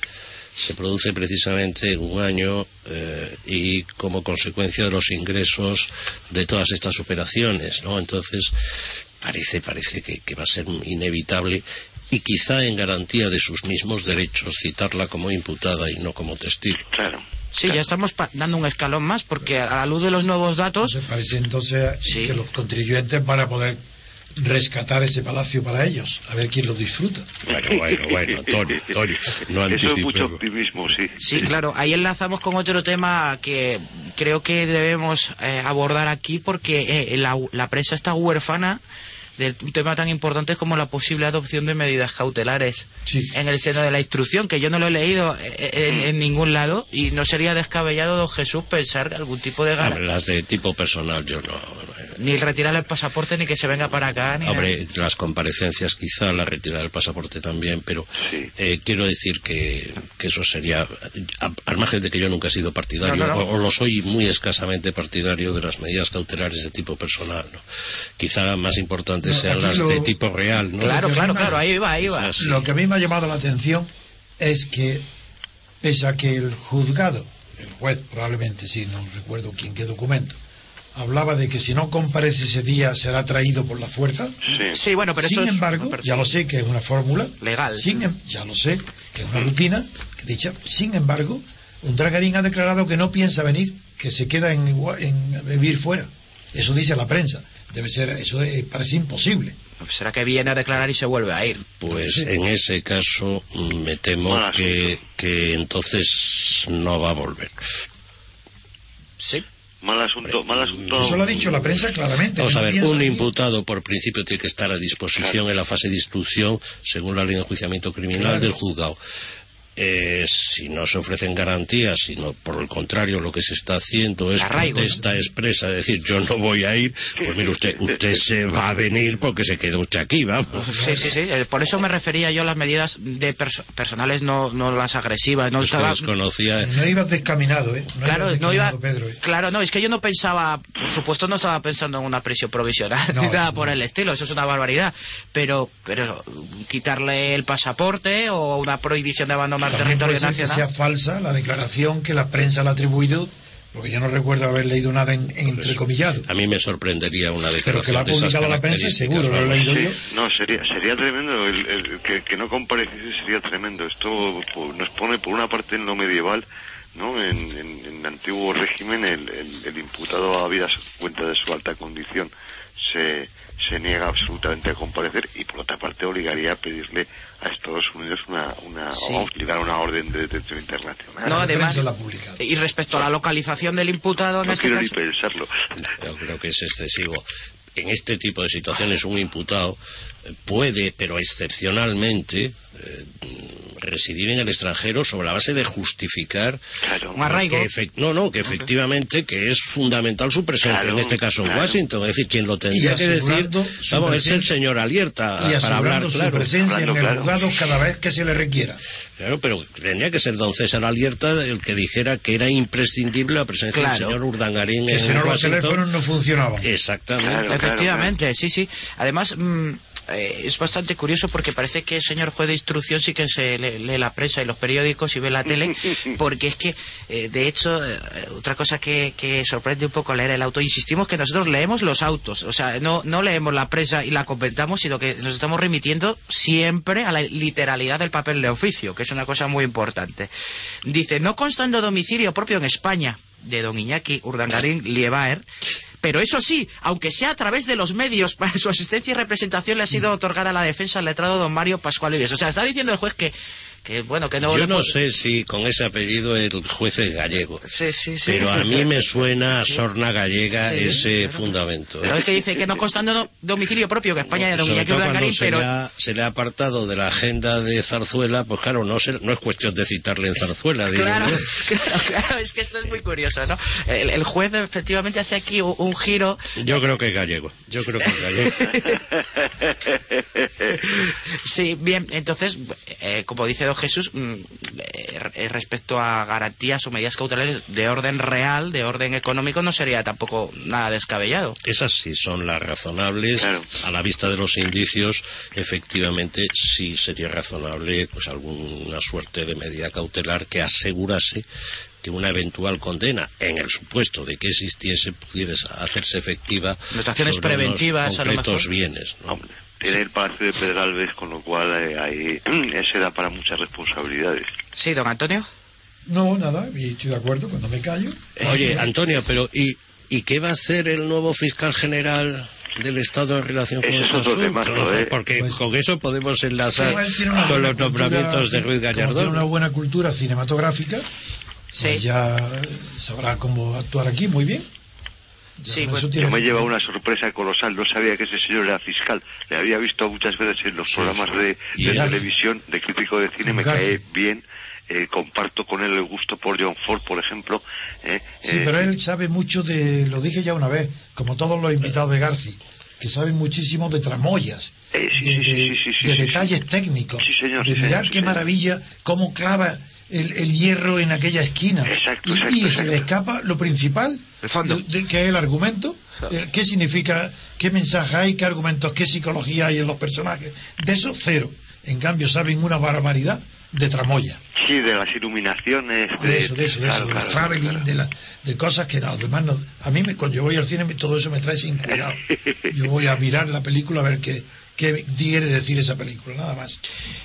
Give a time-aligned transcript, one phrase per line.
[0.56, 5.90] se produce precisamente en un año eh, y como consecuencia de los ingresos
[6.30, 7.98] de todas estas operaciones, ¿no?
[7.98, 8.52] Entonces
[9.20, 11.64] parece parece que, que va a ser inevitable
[12.12, 16.78] y quizá en garantía de sus mismos derechos citarla como imputada y no como testigo.
[16.92, 17.20] Claro.
[17.54, 20.98] Sí, ya estamos dando un escalón más porque a la luz de los nuevos datos...
[21.08, 23.78] parece entonces que los contribuyentes van a poder
[24.36, 27.22] rescatar ese palacio para ellos, a ver quién lo disfruta.
[27.46, 29.18] Bueno, bueno, bueno, Antonio, Antonio,
[29.50, 31.10] no Eso es mucho optimismo, sí.
[31.20, 33.80] Sí, claro, ahí enlazamos con otro tema que
[34.16, 38.80] creo que debemos eh, abordar aquí porque eh, la, la prensa está huérfana
[39.38, 42.88] de un tema tan importante como la posible adopción de medidas cautelares
[43.36, 46.20] en el seno de la instrucción, que yo no lo he leído eh, eh, en,
[46.20, 49.76] ningún lado y no sería descabellado, don Jesús, pensar algún tipo de...
[49.76, 51.54] Las de tipo personal yo no...
[52.20, 54.38] Ni retirar el pasaporte ni que se venga para acá.
[54.38, 58.06] Ni Hombre, las comparecencias quizá, la retirada del pasaporte también, pero
[58.58, 60.88] eh, quiero decir que, eso sería,
[61.66, 65.54] al margen de que yo nunca he sido partidario, O, lo soy muy escasamente partidario
[65.54, 67.46] de las medidas cautelares de tipo personal.
[67.52, 67.60] ¿no?
[68.18, 70.72] Quizá más importante sean las de tipo real.
[70.72, 70.80] ¿no?
[70.80, 72.30] Claro, claro, claro, ahí va, ahí va.
[72.48, 73.86] Lo que a mí me ha llamado la atención
[74.40, 75.00] es que,
[75.82, 77.26] pese a que el juzgado,
[77.60, 80.36] el juez probablemente, sí, no recuerdo quién qué documento,
[80.96, 84.30] hablaba de que si no comparece ese día será traído por la fuerza.
[84.74, 87.78] Sí, bueno, pero sin embargo, ya lo sé que es una fórmula legal.
[87.78, 88.80] Sin, em, ya lo sé
[89.14, 89.86] que es una rutina
[90.18, 90.54] que dicha.
[90.66, 91.40] Sin embargo,
[91.84, 96.06] un dragarín ha declarado que no piensa venir, que se queda en, en vivir fuera.
[96.54, 97.42] Eso dice la prensa
[97.74, 98.40] debe ser, eso
[98.72, 99.54] parece imposible.
[99.90, 101.60] ¿Será que viene a declarar y se vuelve a ir?
[101.80, 103.44] Pues en ese caso
[103.84, 107.50] me temo que, que entonces no va a volver.
[109.18, 109.44] Sí.
[109.84, 111.04] Mal asunto, mal asunto.
[111.04, 112.40] Eso lo ha dicho la prensa claramente.
[112.40, 115.90] Vamos a ver, un imputado por principio tiene que estar a disposición en la fase
[115.90, 118.98] de instrucción, según la ley de enjuiciamiento criminal del juzgado.
[119.76, 124.32] Eh, si no se ofrecen garantías, sino por el contrario lo que se está haciendo
[124.32, 128.46] es protesta expresa, es decir, yo no voy a ir, pues mire usted, usted se
[128.46, 130.48] va a venir porque se queda usted aquí, vamos.
[130.72, 134.54] Sí, sí, sí, eh, por eso me refería yo a las medidas de personales, no,
[134.54, 135.90] no las agresivas, no estaba...
[135.90, 136.66] Desconocía...
[136.68, 137.84] No ibas descaminado, ¿eh?
[138.04, 138.70] claro, no iba...
[138.70, 139.18] ¿eh?
[139.22, 142.52] Claro, no, es que yo no pensaba, por supuesto no estaba pensando en una prisión
[142.52, 144.94] provisional, ni nada por el estilo, eso es una barbaridad,
[145.32, 146.24] pero, pero
[146.70, 149.36] quitarle el pasaporte o una prohibición de
[149.68, 150.36] abandonar al territorio nacional.
[150.36, 153.28] que sea falsa la declaración que la prensa le ha atribuido
[153.74, 156.22] porque yo no recuerdo haber leído nada en, entrecomillado.
[156.28, 159.36] A mí me sorprendería una declaración Pero que la ha publicado la prensa, seguro, lo
[159.36, 159.90] he leído yo.
[160.14, 163.88] No, sería, sería tremendo, el, que, que, no compareciese sería tremendo.
[163.88, 164.42] Esto
[164.78, 166.46] nos pone por una parte en lo medieval,
[166.94, 167.22] ¿no?
[167.24, 169.28] En, en, el antiguo régimen el,
[169.66, 170.68] el, imputado a vida
[171.00, 172.30] cuenta de su alta condición
[172.92, 177.08] se, se niega absolutamente a comparecer y por otra parte obligaría a pedirle
[177.42, 178.92] a Estados Unidos una, una
[179.60, 181.30] una orden de detención internacional.
[181.30, 181.80] No, además,
[182.40, 185.48] y respecto a la localización del imputado, no este quiero ni pensarlo.
[186.04, 187.24] Yo creo que es excesivo.
[187.76, 189.78] En este tipo de situaciones un imputado
[190.46, 193.06] puede, pero excepcionalmente, eh,
[193.92, 196.60] residir en el extranjero sobre la base de justificar
[197.16, 197.58] un arraigo.
[197.58, 202.02] Que no, no, que efectivamente que es fundamental su presencia, en este caso en Washington.
[202.02, 203.50] Es decir, quien lo tendría que decir
[203.92, 208.12] vamos, es el señor Alierta para hablar su presencia en el juzgado cada vez que
[208.12, 208.78] se le requiera.
[209.18, 213.46] Claro, pero tendría que ser don César Alierta el que dijera que era imprescindible la
[213.46, 216.64] presencia del señor Urdangarín que si no los teléfonos no funcionaban.
[216.66, 217.54] Exactamente.
[217.54, 218.68] Efectivamente, sí, sí.
[218.98, 219.36] Además...
[219.38, 219.74] Mm,
[220.10, 223.58] eh, es bastante curioso porque parece que el señor juez de instrucción sí que se
[223.58, 225.76] lee, la prensa y los periódicos y ve la tele,
[226.18, 226.76] porque es que,
[227.10, 228.00] eh, de hecho, eh,
[228.36, 229.14] otra cosa que,
[229.50, 233.02] sorprende un poco leer el auto, insistimos que nosotros leemos los autos, o sea, no,
[233.06, 237.22] no leemos la prensa y la comentamos, sino que nos estamos remitiendo siempre a la
[237.22, 240.30] literalidad del papel de oficio, que es una cosa muy importante.
[240.84, 245.42] Dice, no constando domicilio propio en España, de don Iñaki Urdangarín Liebaer,
[246.04, 249.78] pero eso sí, aunque sea a través de los medios, para su asistencia y representación
[249.78, 252.62] le ha sido otorgada a la defensa al letrado don Mario Pascual O sea, está
[252.64, 253.32] diciendo el juez que
[253.84, 254.58] que bueno, que no...
[254.58, 258.24] Yo no sé si con ese apellido el juez es gallego, Sí, sí, sí.
[258.28, 261.32] pero a mí me suena a sorna gallega Sí, ese claro.
[261.34, 262.00] fundamento.
[262.02, 264.86] Pero es que dice que no constando no- domicilio propio, que España era un Sobre
[264.86, 265.60] todo cuando Urdangarín, se, pero...
[265.60, 269.20] le ha, se le ha apartado de la agenda de Zarzuela, pues claro, no, se-
[269.22, 271.26] no es cuestión de citarle en Zarzuela, digo Claro,
[271.68, 273.58] claro, claro, es que esto es muy curioso, ¿no?
[273.88, 276.38] El, el juez efectivamente hace aquí un, un giro.
[276.64, 278.52] Yo creo que es gallego, yo creo que es gallego.
[281.46, 282.58] Sí, bien, entonces,
[283.02, 284.34] eh, como dice don Jesús, mm,
[284.78, 290.04] eh, respecto a garantías o medidas cautelares de orden real, de orden económico, no sería
[290.04, 291.54] tampoco nada descabellado.
[291.66, 293.42] Esas sí son las razonables.
[293.42, 293.62] Claro.
[293.86, 295.24] A la vista de los indicios,
[295.56, 301.44] efectivamente sí sería razonable pues alguna suerte de medida cautelar que asegurase
[302.02, 307.42] que una eventual condena, en el supuesto de que existiese, pudiera hacerse efectiva Notaciones unos
[307.42, 308.70] preventivas, a lo concretos mejor.
[308.70, 309.16] bienes.
[309.26, 309.34] ¿no?
[309.34, 309.50] Hombre,
[309.84, 312.42] tiene el Palacio de Pedralbes, con lo cual eh, ahí
[312.74, 314.46] ese da para muchas responsabilidades.
[314.74, 315.46] Sí, don Antonio.
[316.08, 318.10] No, nada, estoy de acuerdo cuando me callo.
[318.52, 319.78] Oye, Antonio, pero ¿y,
[320.10, 322.46] ¿y qué va a hacer el nuevo fiscal general
[322.84, 324.66] del Estado en relación con es estos otro asuntos?
[324.66, 325.06] temazo, ¿eh?
[325.06, 326.94] Porque Pues- con eso podemos enlazar
[327.48, 329.16] con los nombramientos cultura, de Ruiz Gallardón.
[329.16, 330.98] Tiene una buena cultura cinematográfica.
[331.72, 331.84] Sí.
[331.88, 332.36] pues ya
[333.00, 334.62] sabrá cómo actuar aquí muy bien.
[335.64, 338.66] Sí, con pues, Yo me que- lleva una sorpresa colosal, no sabía que ese señor
[338.66, 339.22] era fiscal.
[339.50, 343.54] Le había visto muchas veces en los Sí, programas de, televisión, de crítico de cine,
[343.54, 344.44] me cae bien.
[344.90, 347.64] eh, comparto con él el gusto por John Ford, por ejemplo.
[348.04, 351.60] eh, Sí, eh, pero él sabe mucho de, lo dije ya una vez, como todos
[351.62, 352.54] los invitados de Garci,
[353.00, 358.22] que saben muchísimo de tramoyas, de, detalles técnicos, Sí, señor, de sí, mirar señor, qué
[358.22, 359.76] maravilla, cómo clava
[360.20, 361.84] el, el hierro en aquella esquina.
[361.92, 362.92] Exacto, y, exacto, y se exacto.
[362.92, 364.78] le escapa lo principal, El fondo.
[364.78, 365.96] de- de- que es el argumento,
[366.32, 370.54] eh, qué significa, qué mensaje hay, qué argumentos, qué psicología hay en los personajes.
[370.86, 371.52] De eso, cero.
[371.86, 373.42] En cambio, saben una barbaridad
[373.74, 374.38] de tramoya.
[374.68, 376.10] Sí, de las iluminaciones.
[376.22, 377.86] de eso, de eso, de claro, eso, de claro, traveling, claro.
[377.86, 378.10] de, la,
[378.44, 379.58] de cosas que no, demás no.
[379.82, 382.14] A mí, me, cuando yo voy al cine, todo eso me trae sin cuidado.
[382.76, 384.44] Yo voy a mirar la película a ver qué,
[384.76, 386.80] qué quiere decir esa película, nada más.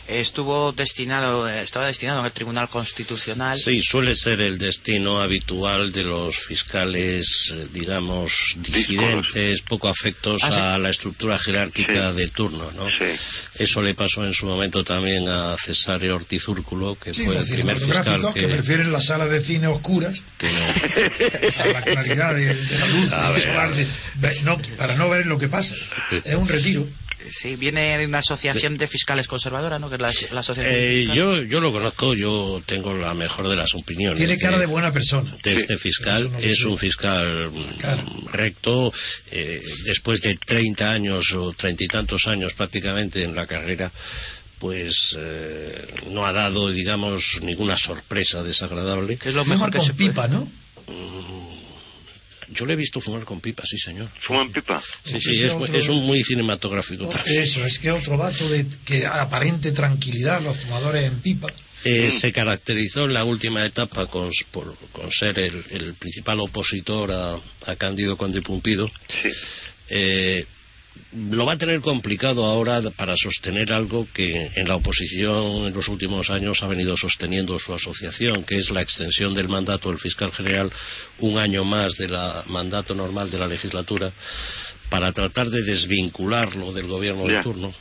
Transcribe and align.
Estuvo 0.06 0.72
destinado, 0.72 1.48
estaba 1.48 1.86
destinado 1.86 2.20
en 2.20 2.26
el 2.26 2.32
Tribunal 2.32 2.68
Constitucional. 2.68 3.56
Sí, 3.58 3.82
suele 3.82 4.14
ser 4.14 4.40
el 4.40 4.58
destino 4.58 5.20
habitual 5.20 5.92
de 5.92 6.04
los 6.04 6.36
fiscales, 6.46 7.52
eh, 7.54 7.66
digamos, 7.72 8.56
disidentes, 8.58 9.62
poco 9.62 9.88
afectos 9.88 10.42
Ah, 10.44 10.50
sí. 10.50 10.56
a 10.58 10.78
la 10.78 10.90
estructura 10.90 11.38
jerárquica 11.38 12.10
Sí. 12.12 12.16
de 12.18 12.28
turno, 12.28 12.70
¿no? 12.72 12.86
Sí. 12.88 13.52
Eso 13.58 13.82
le 13.82 13.94
pasó 13.94 14.24
en 14.24 14.34
su 14.34 14.46
momento 14.46 14.84
también 14.84 15.28
a 15.28 15.56
Cesario 15.58 16.16
Ortiz 16.16 16.48
Úrculo, 16.48 16.96
que 16.96 17.12
Sí, 17.12 17.24
fue 17.24 17.36
el 17.38 17.46
primer 17.46 17.78
fiscal 17.78 18.32
que... 18.34 18.40
que, 18.40 18.48
prefieren 18.48 18.92
las 18.92 19.06
salas 19.06 19.30
de 19.30 19.40
cine 19.40 19.66
oscuras 19.66 20.22
que 20.38 20.46
no- 20.50 21.62
a 21.62 21.66
la 21.66 21.82
claridad 21.82 22.34
de, 22.34 22.54
de 22.54 22.78
la 22.78 22.86
luz 22.88 23.12
A 23.12 23.30
ver, 23.30 23.46
visual, 23.46 23.74
de- 23.76 24.40
no, 24.42 24.58
para 24.76 24.94
no 24.94 25.08
ver 25.10 25.26
lo 25.26 25.38
que 25.38 25.48
pasa. 25.48 25.74
Es 26.24 26.34
un 26.34 26.48
retiro. 26.48 26.86
Sí, 27.32 27.56
viene 27.56 27.98
de 27.98 28.06
una 28.06 28.18
asociación 28.18 28.76
de 28.78 28.86
fiscales 28.86 29.26
conservadora, 29.26 29.78
¿no? 29.78 29.88
Que 29.88 29.96
es 29.96 30.00
la, 30.00 30.12
la 30.32 30.40
asociación. 30.40 30.74
Eh, 30.76 31.08
yo, 31.14 31.42
yo 31.42 31.60
lo 31.60 31.72
conozco, 31.72 32.14
yo 32.14 32.62
tengo 32.66 32.94
la 32.94 33.14
mejor 33.14 33.48
de 33.48 33.56
las 33.56 33.74
opiniones. 33.74 34.18
Tiene 34.18 34.36
cara 34.38 34.56
de- 34.56 34.60
de 34.60 34.66
buena 34.66 34.92
persona. 34.92 35.32
de 35.42 35.56
este 35.56 35.78
fiscal 35.78 36.30
no 36.30 36.38
es 36.38 36.62
un 36.64 36.76
fiscal 36.78 37.50
mm, 37.50 37.78
Claro. 37.78 38.02
recto 38.32 38.92
eh, 39.30 39.62
después 39.84 40.20
de 40.22 40.36
30 40.36 40.90
años 40.90 41.32
o 41.34 41.52
treinta 41.52 41.84
y 41.84 41.88
tantos 41.88 42.26
años 42.26 42.54
prácticamente 42.54 43.22
en 43.22 43.34
la 43.34 43.46
carrera 43.46 43.90
pues 44.58 45.16
eh, 45.18 45.86
no 46.10 46.26
ha 46.26 46.32
dado 46.32 46.70
digamos 46.70 47.38
ninguna 47.42 47.76
sorpresa 47.76 48.42
desagradable 48.42 49.16
Que 49.16 49.28
es 49.28 49.34
lo 49.34 49.44
mejor 49.44 49.70
que 49.70 49.78
con 49.78 49.86
se 49.86 49.94
puede. 49.94 50.08
pipa, 50.10 50.26
¿no? 50.28 50.48
Yo 52.50 52.66
le 52.66 52.72
he 52.72 52.76
visto 52.76 53.00
fumar 53.00 53.24
con 53.24 53.40
pipa 53.40 53.62
sí 53.66 53.76
señor 53.78 54.08
¿Fuman 54.20 54.50
pipa? 54.52 54.82
sí 55.04 55.20
sí 55.20 55.32
es 55.32 55.40
es, 55.42 55.52
otro- 55.52 55.74
es 55.74 55.88
un 55.88 56.04
muy 56.06 56.22
cinematográfico 56.22 57.06
también. 57.08 57.42
Eso, 57.42 57.64
es 57.66 57.78
que 57.78 57.90
otro 57.90 58.16
dato 58.16 58.48
de 58.50 58.66
que 58.84 59.06
aparente 59.06 59.72
tranquilidad 59.72 60.40
los 60.42 60.56
fumadores 60.56 61.04
en 61.04 61.18
pipa. 61.20 61.48
Eh, 61.84 62.10
se 62.10 62.32
caracterizó 62.32 63.04
en 63.04 63.14
la 63.14 63.24
última 63.24 63.64
etapa 63.64 64.06
con, 64.06 64.30
por- 64.50 64.74
con 64.92 65.10
ser 65.12 65.38
el, 65.38 65.64
el 65.70 65.94
principal 65.94 66.40
opositor 66.40 67.12
a, 67.12 67.38
a 67.70 67.76
Cándido 67.76 68.16
Conde 68.16 68.42
Pumpido 68.42 68.90
Sí. 69.08 69.30
eh, 69.90 70.44
lo 71.12 71.46
va 71.46 71.52
a 71.52 71.58
tener 71.58 71.80
complicado 71.80 72.44
ahora 72.44 72.82
para 72.96 73.16
sostener 73.16 73.72
algo 73.72 74.06
que 74.12 74.50
en 74.56 74.68
la 74.68 74.76
oposición 74.76 75.66
en 75.66 75.72
los 75.72 75.88
últimos 75.88 76.30
años 76.30 76.62
ha 76.62 76.66
venido 76.66 76.96
sosteniendo 76.96 77.58
su 77.58 77.72
asociación, 77.72 78.44
que 78.44 78.58
es 78.58 78.70
la 78.70 78.82
extensión 78.82 79.32
del 79.34 79.48
mandato 79.48 79.88
del 79.88 79.98
fiscal 79.98 80.32
general 80.32 80.70
un 81.18 81.38
año 81.38 81.64
más 81.64 81.94
del 81.94 82.14
mandato 82.46 82.94
normal 82.94 83.30
de 83.30 83.38
la 83.38 83.46
legislatura 83.46 84.12
para 84.90 85.12
tratar 85.12 85.48
de 85.48 85.62
desvincularlo 85.62 86.72
del 86.72 86.86
gobierno 86.86 87.26
de 87.26 87.42
turno 87.42 87.72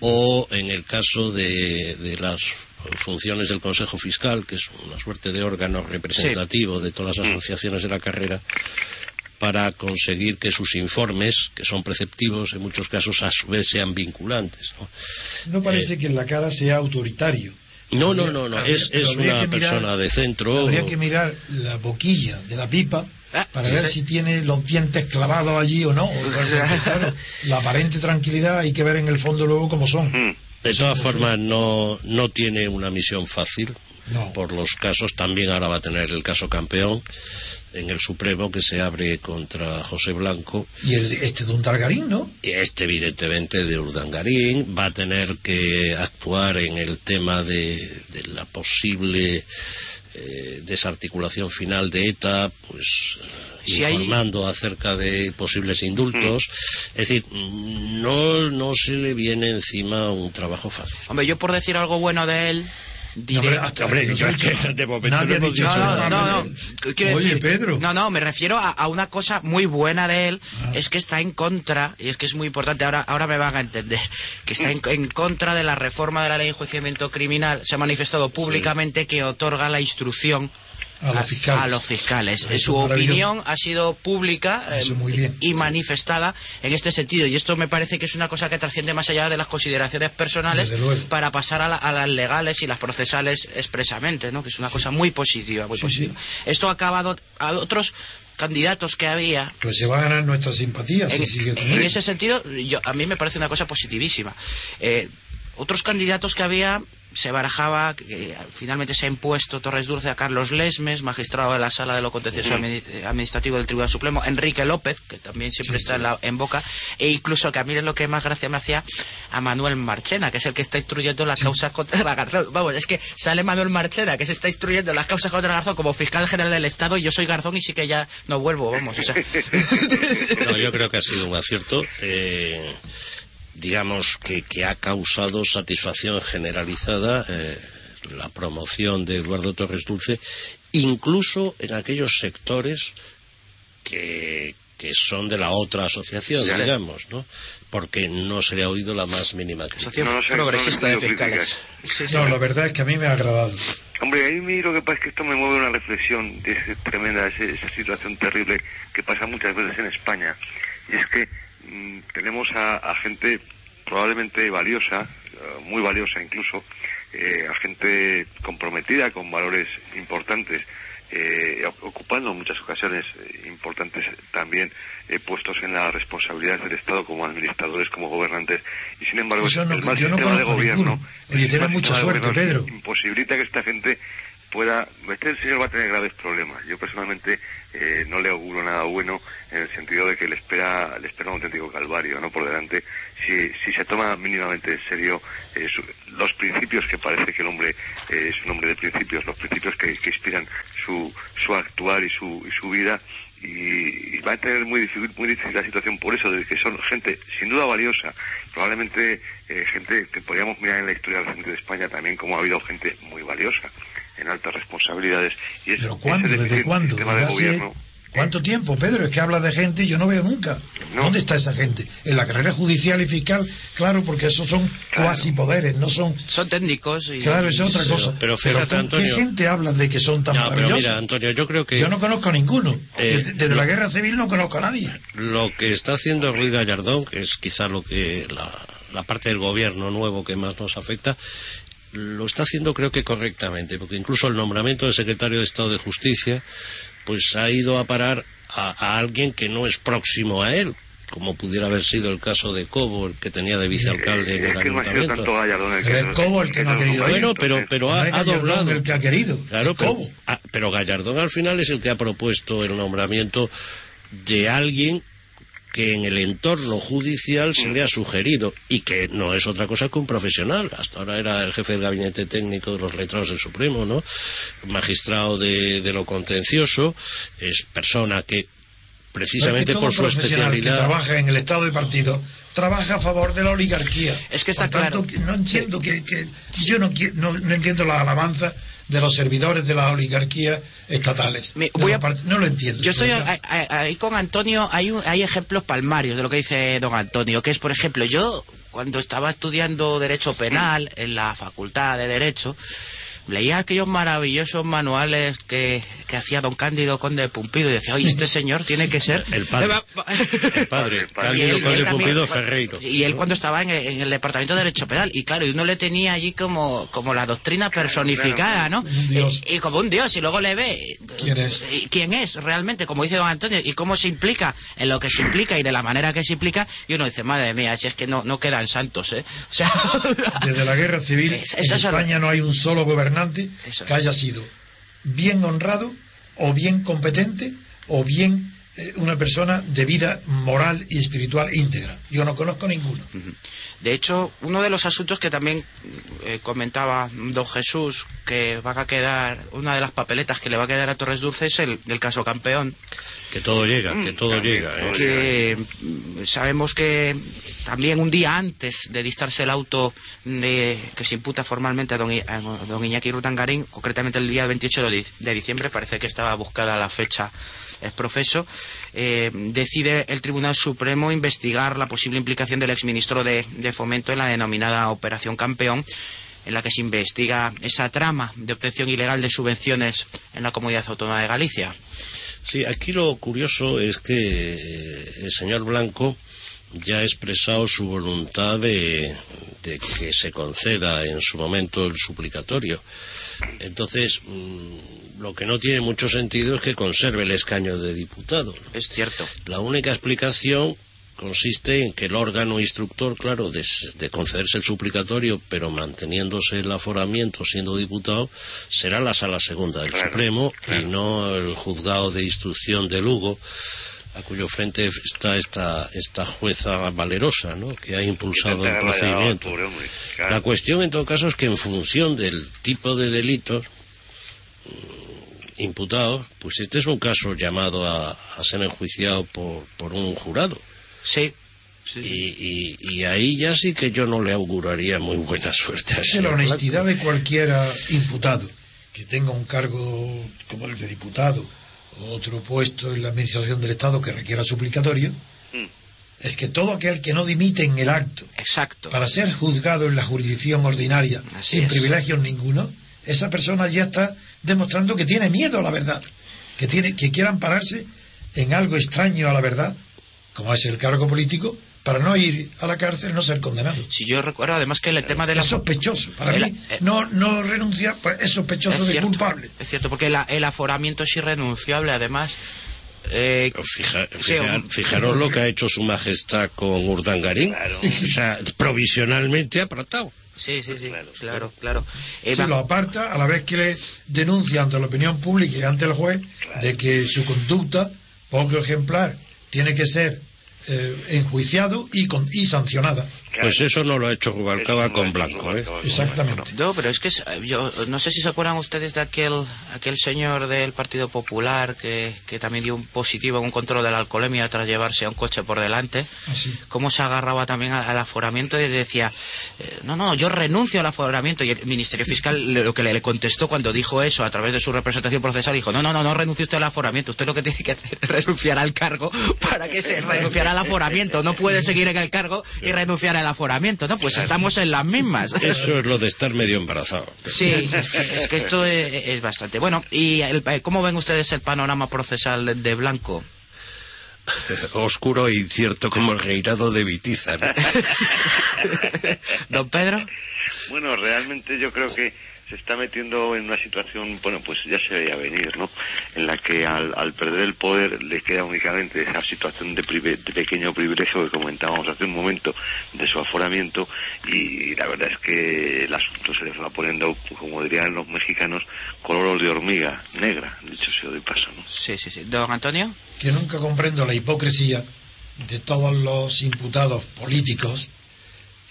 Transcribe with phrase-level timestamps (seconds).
[0.00, 2.40] o en el caso de, de las
[2.96, 7.82] funciones del Consejo Fiscal, que es una suerte de órgano representativo de todas las asociaciones
[7.84, 8.40] de la carrera,
[9.42, 13.92] para conseguir que sus informes, que son preceptivos, en muchos casos a su vez sean
[13.92, 14.72] vinculantes.
[14.78, 14.88] ¿no?
[15.54, 17.52] No parece que en la cara sea autoritario.
[17.90, 20.56] No, no, Habría- no, no, habría- es, es una mirar- persona de centro.
[20.60, 25.06] Habría que mirar la boquilla de la pipa Ah, para ver si tiene los dientes
[25.06, 26.08] clavados allí o no.
[26.84, 27.12] Claro,
[27.44, 30.06] la aparente tranquilidad hay que ver en el fondo luego cómo son.
[30.12, 30.36] Mm.
[30.62, 33.74] De todas formas, no, no tiene una misión fácil.
[34.10, 34.32] No.
[34.32, 37.00] Por los casos, también ahora va a tener el caso campeón
[37.72, 40.66] en el Supremo que se abre contra José Blanco.
[40.82, 42.28] Y el, este de un Targarín, ¿no?
[42.42, 44.74] Este, evidentemente, de Urdangarín.
[44.76, 47.76] Va a tener que actuar en el tema de,
[48.08, 49.44] de la posible
[50.14, 53.18] eh, desarticulación final de ETA, pues.
[53.64, 56.42] Si hay- informando acerca de posibles indultos.
[56.96, 60.98] Es decir, no, no se le viene encima un trabajo fácil.
[61.06, 62.64] Hombre, yo por decir algo bueno de él,
[63.16, 66.08] Hombre, yo es que de momento Nadie no hemos dicho dicho No, nada.
[66.08, 66.50] no, no,
[67.14, 67.78] Oye, decir- Pedro.
[67.78, 70.40] No, no, me refiero a, a una cosa muy buena de él,
[70.74, 73.54] es que está en contra, y es que es muy importante, ahora, ahora me van
[73.56, 74.00] a entender,
[74.44, 77.74] que está en, en contra de la reforma de la ley de enjuiciamiento criminal, se
[77.74, 80.50] ha manifestado públicamente que otorga la instrucción
[81.02, 81.62] A los fiscales.
[81.62, 82.40] a los fiscales.
[82.42, 85.36] Eso es Su opinión ha sido pública Eso muy bien.
[85.40, 87.26] y manifestada en este sentido.
[87.26, 90.10] Y esto me parece que es una cosa que trasciende más allá de las consideraciones
[90.10, 90.70] personales
[91.08, 94.42] para pasar a, la- a las legales y las procesales expresamente, ¿no?
[94.42, 95.66] que es una cosa muy positiva.
[95.66, 96.14] Muy Sí, positiva.
[96.46, 97.92] Esto ha acabado a otros
[98.36, 99.52] candidatos que había.
[99.60, 102.80] Pues se va a ganar nuestra simpatía si En, sigue con en ese sentido, yo,
[102.84, 104.34] a mí me parece una cosa positivísima.
[104.80, 105.08] Eh,
[105.56, 106.80] otros candidatos que había
[107.14, 111.70] se barajaba, que finalmente se ha impuesto Torres Dulce a Carlos Lesmes, magistrado de la
[111.70, 115.96] Sala de lo Contencioso eh, Administrativo del Tribunal Supremo, Enrique López, que también siempre está
[115.96, 116.62] En, la- en boca,
[116.98, 118.82] e incluso que a mí es lo que más gracia me hacía
[119.30, 122.52] a Manuel Marchena, que es el que está instruyendo las causas contra la Garzón.
[122.52, 125.76] Vamos, es que sale Manuel Marchena, que se está instruyendo las causas contra la Garzón
[125.76, 128.70] como fiscal general del Estado, y yo soy Garzón y sí que ya no vuelvo,
[128.70, 128.98] vamos.
[128.98, 129.14] O sea.
[130.46, 131.82] No, yo creo que ha sido un acierto.
[132.00, 132.74] eh,
[133.54, 137.58] digamos que, que ha causado satisfacción generalizada eh,
[138.16, 140.18] la promoción de Eduardo Torres Dulce,
[140.72, 142.92] incluso en aquellos sectores
[143.84, 146.58] que, que son de la otra asociación, Ya.
[146.58, 147.24] digamos, ¿no?
[147.70, 150.04] Porque no se le ha oído la más mínima crítica.
[150.04, 151.58] No, no sé, progresista no de fiscales.
[151.84, 152.14] Sí, sí.
[152.14, 153.54] No, la verdad es que a mí me ha agradado.
[154.00, 156.74] Hombre, a mí lo que pasa es que esto me mueve una reflexión de ese
[156.76, 158.60] tremenda, esa situación terrible
[158.92, 160.36] que pasa muchas veces en España.
[160.92, 161.28] Y es que
[161.68, 163.40] mm, tenemos a, a gente
[163.84, 165.02] probablemente valiosa,
[165.34, 166.62] eh, muy valiosa incluso,
[167.12, 170.62] eh, a gente comprometida con valores importantes,
[171.10, 174.72] eh, ocupando en muchas ocasiones eh, importantes también
[175.10, 178.62] eh, puestos en las responsabilidades del Estado como administradores, como gobernantes.
[178.98, 180.92] Y sin embargo, no- el mal no sistema de gobierno.
[181.28, 182.64] Oye, el mucha sistema de suerte, Pedro.
[182.66, 183.98] imposibilita que esta gente
[184.52, 184.86] pueda...
[185.10, 186.62] Este señor va a tener graves problemas.
[186.66, 187.40] Yo personalmente
[187.72, 191.30] eh, no le auguro nada bueno en el sentido de que le espera, le espera
[191.30, 192.30] un auténtico calvario ¿no?
[192.30, 192.84] por delante
[193.26, 195.22] si, si se toma mínimamente en serio
[195.54, 195.84] eh, su-
[196.18, 197.70] los principios que parece que el hombre
[198.08, 200.46] eh, es un hombre de principios, los principios que, inspiran
[200.84, 203.00] su, su actuar y su, y su vida
[203.40, 206.56] y, y va a tener muy difícil, muy difícil la situación por eso, de que
[206.56, 208.14] son gente sin duda valiosa,
[208.52, 212.40] probablemente eh, gente que podríamos mirar en la historia reciente de España también como ha
[212.40, 213.70] habido gente muy valiosa
[214.18, 215.32] en altas responsabilidades
[215.66, 216.28] y es ¿Pero cuándo?
[216.28, 216.96] ¿Desde cuándo?
[216.96, 217.74] sistema ¿Desde de hace gobierno
[218.12, 219.04] cuánto tiempo, Pedro?
[219.06, 220.58] Es que habla de gente y yo no veo nunca.
[220.94, 221.04] No.
[221.04, 221.86] ¿Dónde está esa gente?
[222.04, 225.04] En la carrera judicial y fiscal, claro, porque esos son Claro.
[225.08, 226.14] cuasi poderes, no son...
[226.26, 227.20] Son técnicos y...
[227.20, 228.14] Claro, esa es otra Pero- cosa.
[228.20, 230.82] pero fíjate, ¿con Antonio- ¿Qué gente habla de que son tan No, pero maravillosos?
[230.84, 232.78] mira, Antonio, yo creo que Yo no conozco a ninguno.
[232.98, 234.92] Eh, desde desde lo- la guerra civil no conozco a nadie.
[235.14, 238.46] lo que está haciendo Ruiz Gallardón, que es quizá lo que la,
[238.92, 241.16] la parte del gobierno nuevo que más nos afecta,
[241.92, 245.78] lo está haciendo creo que correctamente, porque incluso el nombramiento del secretario de Estado de
[245.78, 246.42] Justicia,
[247.04, 248.24] pues ha ido a parar
[248.54, 250.74] a, a alguien que no es próximo a él,
[251.12, 254.56] como pudiera haber sido el caso de Cobo, el que tenía de vicealcalde en el
[254.56, 255.34] ayuntamiento.
[255.34, 255.90] Gallardón el que...
[255.90, 257.04] Pero es Cobo el que no ha querido.
[257.06, 258.70] Bueno, pero, pero ha, doblado.
[258.70, 259.38] el que ha querido.
[259.48, 260.10] Claro, pero, Cobo.
[260.50, 263.50] pero Gallardón al final es el que ha propuesto el nombramiento
[264.26, 265.02] de alguien
[265.72, 269.88] que en el entorno judicial se le ha sugerido y que no es otra cosa
[269.88, 270.70] que un profesional.
[270.76, 274.04] Hasta ahora era el jefe del gabinete técnico de los letrados del Supremo, ¿no?
[274.66, 276.94] Magistrado de, de lo contencioso,
[277.40, 278.46] es persona que
[279.12, 282.20] precisamente Pero es que por su que especialidad trabaja en el Estado de partido
[282.54, 284.14] trabaja a favor de la oligarquía.
[284.30, 285.26] Es que está Por tanto, claro.
[285.26, 286.26] No entiendo que, que-
[286.64, 288.54] yo no, no, no entiendo la alabanza
[288.92, 291.56] de los servidores de las oligarquías estatales.
[291.56, 292.82] Me- voy a- no lo entiendo.
[292.82, 296.94] Yo estoy ahí con Antonio, hay, un- hay ejemplos palmarios de lo que dice don
[296.94, 302.08] Antonio, que es, por ejemplo, yo cuando estaba estudiando Derecho Penal en la Facultad de
[302.08, 302.56] Derecho,
[303.28, 308.08] leía aquellos maravillosos manuales que, que hacía don Cándido Conde de Pumpido y decía, oye,
[308.08, 309.24] este señor tiene que ser...
[309.32, 309.72] El padre.
[310.56, 311.38] el padre, El padre.
[311.38, 312.78] Y Cándido él- Conde él también- Pumpido Ferreiro.
[312.82, 315.10] Y él cuando estaba en el, en el Departamento de Derecho Penal.
[315.14, 318.82] Y claro, y uno le tenía allí como, como la doctrina personificada, ¿no?
[318.82, 319.42] Dios.
[319.46, 320.98] Y, y como un dios, y luego le ve...
[321.22, 321.64] ¿Quién es?
[321.72, 322.86] y ¿Quién es realmente?
[322.86, 325.72] Como dice don Antonio, y cómo se implica en lo que se implica y de
[325.72, 326.66] la manera que se implica.
[326.88, 329.24] Y uno dice, madre mía, si es que no, no quedan santos, ¿eh?
[329.50, 329.72] O sea...
[330.44, 333.11] Desde la guerra civil Es- en es España no hay un solo gobernante
[333.66, 334.42] Eso que haya sido
[335.04, 335.92] bien honrado
[336.36, 337.52] o bien competente
[337.88, 341.98] o bien eh, una persona de vida moral y espiritual íntegra.
[342.10, 343.02] Yo no conozco ninguno.
[343.80, 345.62] De hecho, uno de los asuntos que también
[346.24, 350.64] eh, comentaba don Jesús, que va a quedar, una de las papeletas que le va
[350.64, 352.74] a quedar a Torres Dulce es el, el caso campeón.
[353.32, 354.70] Que todo llega, que todo llega.
[354.78, 354.92] ¿eh?
[354.96, 357.16] que mm, sabemos que
[357.64, 362.12] también un día antes de distarse el auto de, que se imputa formalmente a don,
[362.12, 366.06] I- a don Iñaki Rutangarín, concretamente el día 28 de, dic- de diciembre, parece que
[366.06, 367.30] estaba buscada la fecha
[367.80, 368.46] es profeso,
[368.94, 374.18] eh, decide el Tribunal Supremo investigar la posible implicación del exministro de, de Fomento en
[374.18, 375.84] la denominada Operación Campeón,
[376.46, 380.84] en la que se investiga esa trama de obtención ilegal de subvenciones en la Comunidad
[380.86, 381.74] Autónoma de Galicia.
[382.44, 384.14] Sí, aquí lo curioso es que
[384.54, 386.16] eh, el señor Blanco
[386.84, 389.14] ya ha expresado su voluntad de,
[389.62, 392.82] de que se conceda en su momento el suplicatorio.
[393.60, 398.54] Entonces, mm, lo que no tiene mucho sentido es que conserve el escaño de diputado.
[398.72, 399.26] Es cierto.
[399.46, 400.76] La única explicación
[401.16, 403.64] consiste en que el órgano instructor, claro, de,
[404.10, 408.28] concederse el suplicatorio, pero manteniéndose el aforamiento siendo diputado,
[408.68, 413.38] será la sala segunda del Claro, Supremo y no el juzgado de instrucción de Lugo,
[414.14, 417.74] a cuyo frente está esta, esta jueza valerosa, ¿no?
[417.74, 419.48] que ha impulsado el procedimiento.
[419.48, 419.86] pobre hombre,
[420.16, 420.34] claro.
[420.34, 423.64] La cuestión, en todo caso, es que en función del tipo de delitos
[424.66, 430.14] mm, imputados, pues este es un caso llamado a, a ser enjuiciado por, por un
[430.14, 430.58] jurado.
[431.04, 431.32] Sí.
[431.96, 435.96] Y, y- y ahí ya sí que yo no le auguraría muy buena suerte.
[436.12, 438.48] que la honestidad de cualquiera imputado
[438.92, 441.44] que tenga un cargo como el de diputado
[442.00, 445.10] o otro puesto en la administración del Estado que requiera suplicatorio,
[445.52, 445.66] Mm.
[446.20, 448.88] es que todo aquel que no dimite en el acto Exacto.
[448.90, 451.68] para ser juzgado en la jurisdicción ordinaria Así sin es.
[451.70, 452.70] privilegios ninguno,
[453.06, 456.00] esa persona ya está demostrando que tiene miedo a la verdad,
[456.56, 457.84] que tiene que quiera ampararse
[458.36, 459.76] en algo extraño a la verdad,
[460.34, 463.76] como es el cargo político, para no ir a la cárcel, no ser condenado.
[463.90, 466.12] Si yo recuerdo además que el tema de la Es sospechoso.
[466.12, 469.50] Para El- mí, eh, no, no renuncia, pues es sospechoso es de culpable.
[469.58, 472.34] Es cierto, porque la- el aforamiento es irrenunciable además.
[473.10, 477.50] Eh, fija- fija- fijaros lo que ha hecho su majestad con Urdangarín.
[477.52, 477.80] Claro.
[477.82, 480.12] O sea, provisionalmente apartado.
[480.36, 481.86] sí, sí, sí, Claro, claro, claro.
[482.22, 483.76] Eh, Se lo aparta a la vez que le
[484.06, 486.20] denuncia ante la opinión pública y ante el juez
[486.60, 487.90] de que su conducta,
[488.30, 489.16] poco ejemplar,
[489.52, 490.18] tiene que ser
[490.68, 493.06] eh, enjuiciado y, y sancionada.
[493.32, 493.48] Claro.
[493.48, 495.64] Pues eso no lo ha hecho Rubalcaba no con Blanco, ¿eh?
[495.84, 496.52] Exactamente.
[496.58, 497.08] No, pero es que
[497.42, 499.32] yo no sé si se acuerdan ustedes de aquel
[499.74, 503.90] aquel señor del Partido Popular que, que también dio un positivo en un control de
[503.90, 506.04] la alcoholemia tras llevarse a un coche por delante.
[506.30, 506.54] Así.
[506.68, 509.10] Cómo se agarraba también al, al aforamiento y decía,
[509.58, 511.44] eh, no, no, yo renuncio al aforamiento.
[511.44, 514.52] Y el Ministerio Fiscal le- lo que le, le contestó cuando dijo eso a través
[514.52, 517.10] de su representación procesal, dijo, no, no, no, no renuncie usted al aforamiento.
[517.12, 519.10] Usted lo que tiene que hacer es renunciar al cargo
[519.48, 521.22] para que se renunciara al aforamiento.
[521.22, 523.88] No puede seguir en el cargo y renunciar al aforamiento.
[523.88, 525.32] No, pues estamos en las mismas.
[525.42, 527.06] Eso es lo de estar medio embarazado.
[527.26, 529.58] Sí, es que esto es, es bastante.
[529.58, 533.22] Bueno, ¿y el- cómo ven ustedes el panorama procesal de, de Blanco?
[534.74, 537.36] Oscuro e incierto como el reinado de Vitiza.
[537.38, 537.46] ¿no?
[539.48, 540.04] ¿Don Pedro?
[540.70, 542.12] Bueno, realmente yo creo que
[542.48, 545.70] se está metiendo en una situación, bueno, pues ya se veía venir, ¿no?
[546.14, 550.18] En la que al, al perder el poder le queda únicamente esa situación de, prive-
[550.22, 552.54] de pequeño privilegio que comentábamos hace un momento
[552.92, 553.88] de su aforamiento
[554.26, 558.62] y la verdad es que el asunto se le va poniendo, como dirían los mexicanos,
[559.00, 561.64] color de hormiga negra, dicho sea de paso, ¿no?
[561.66, 562.24] Sí, sí, sí.
[562.24, 562.92] ¿Don Antonio?
[563.18, 564.84] Que nunca comprendo la hipocresía
[565.48, 567.88] de todos los imputados políticos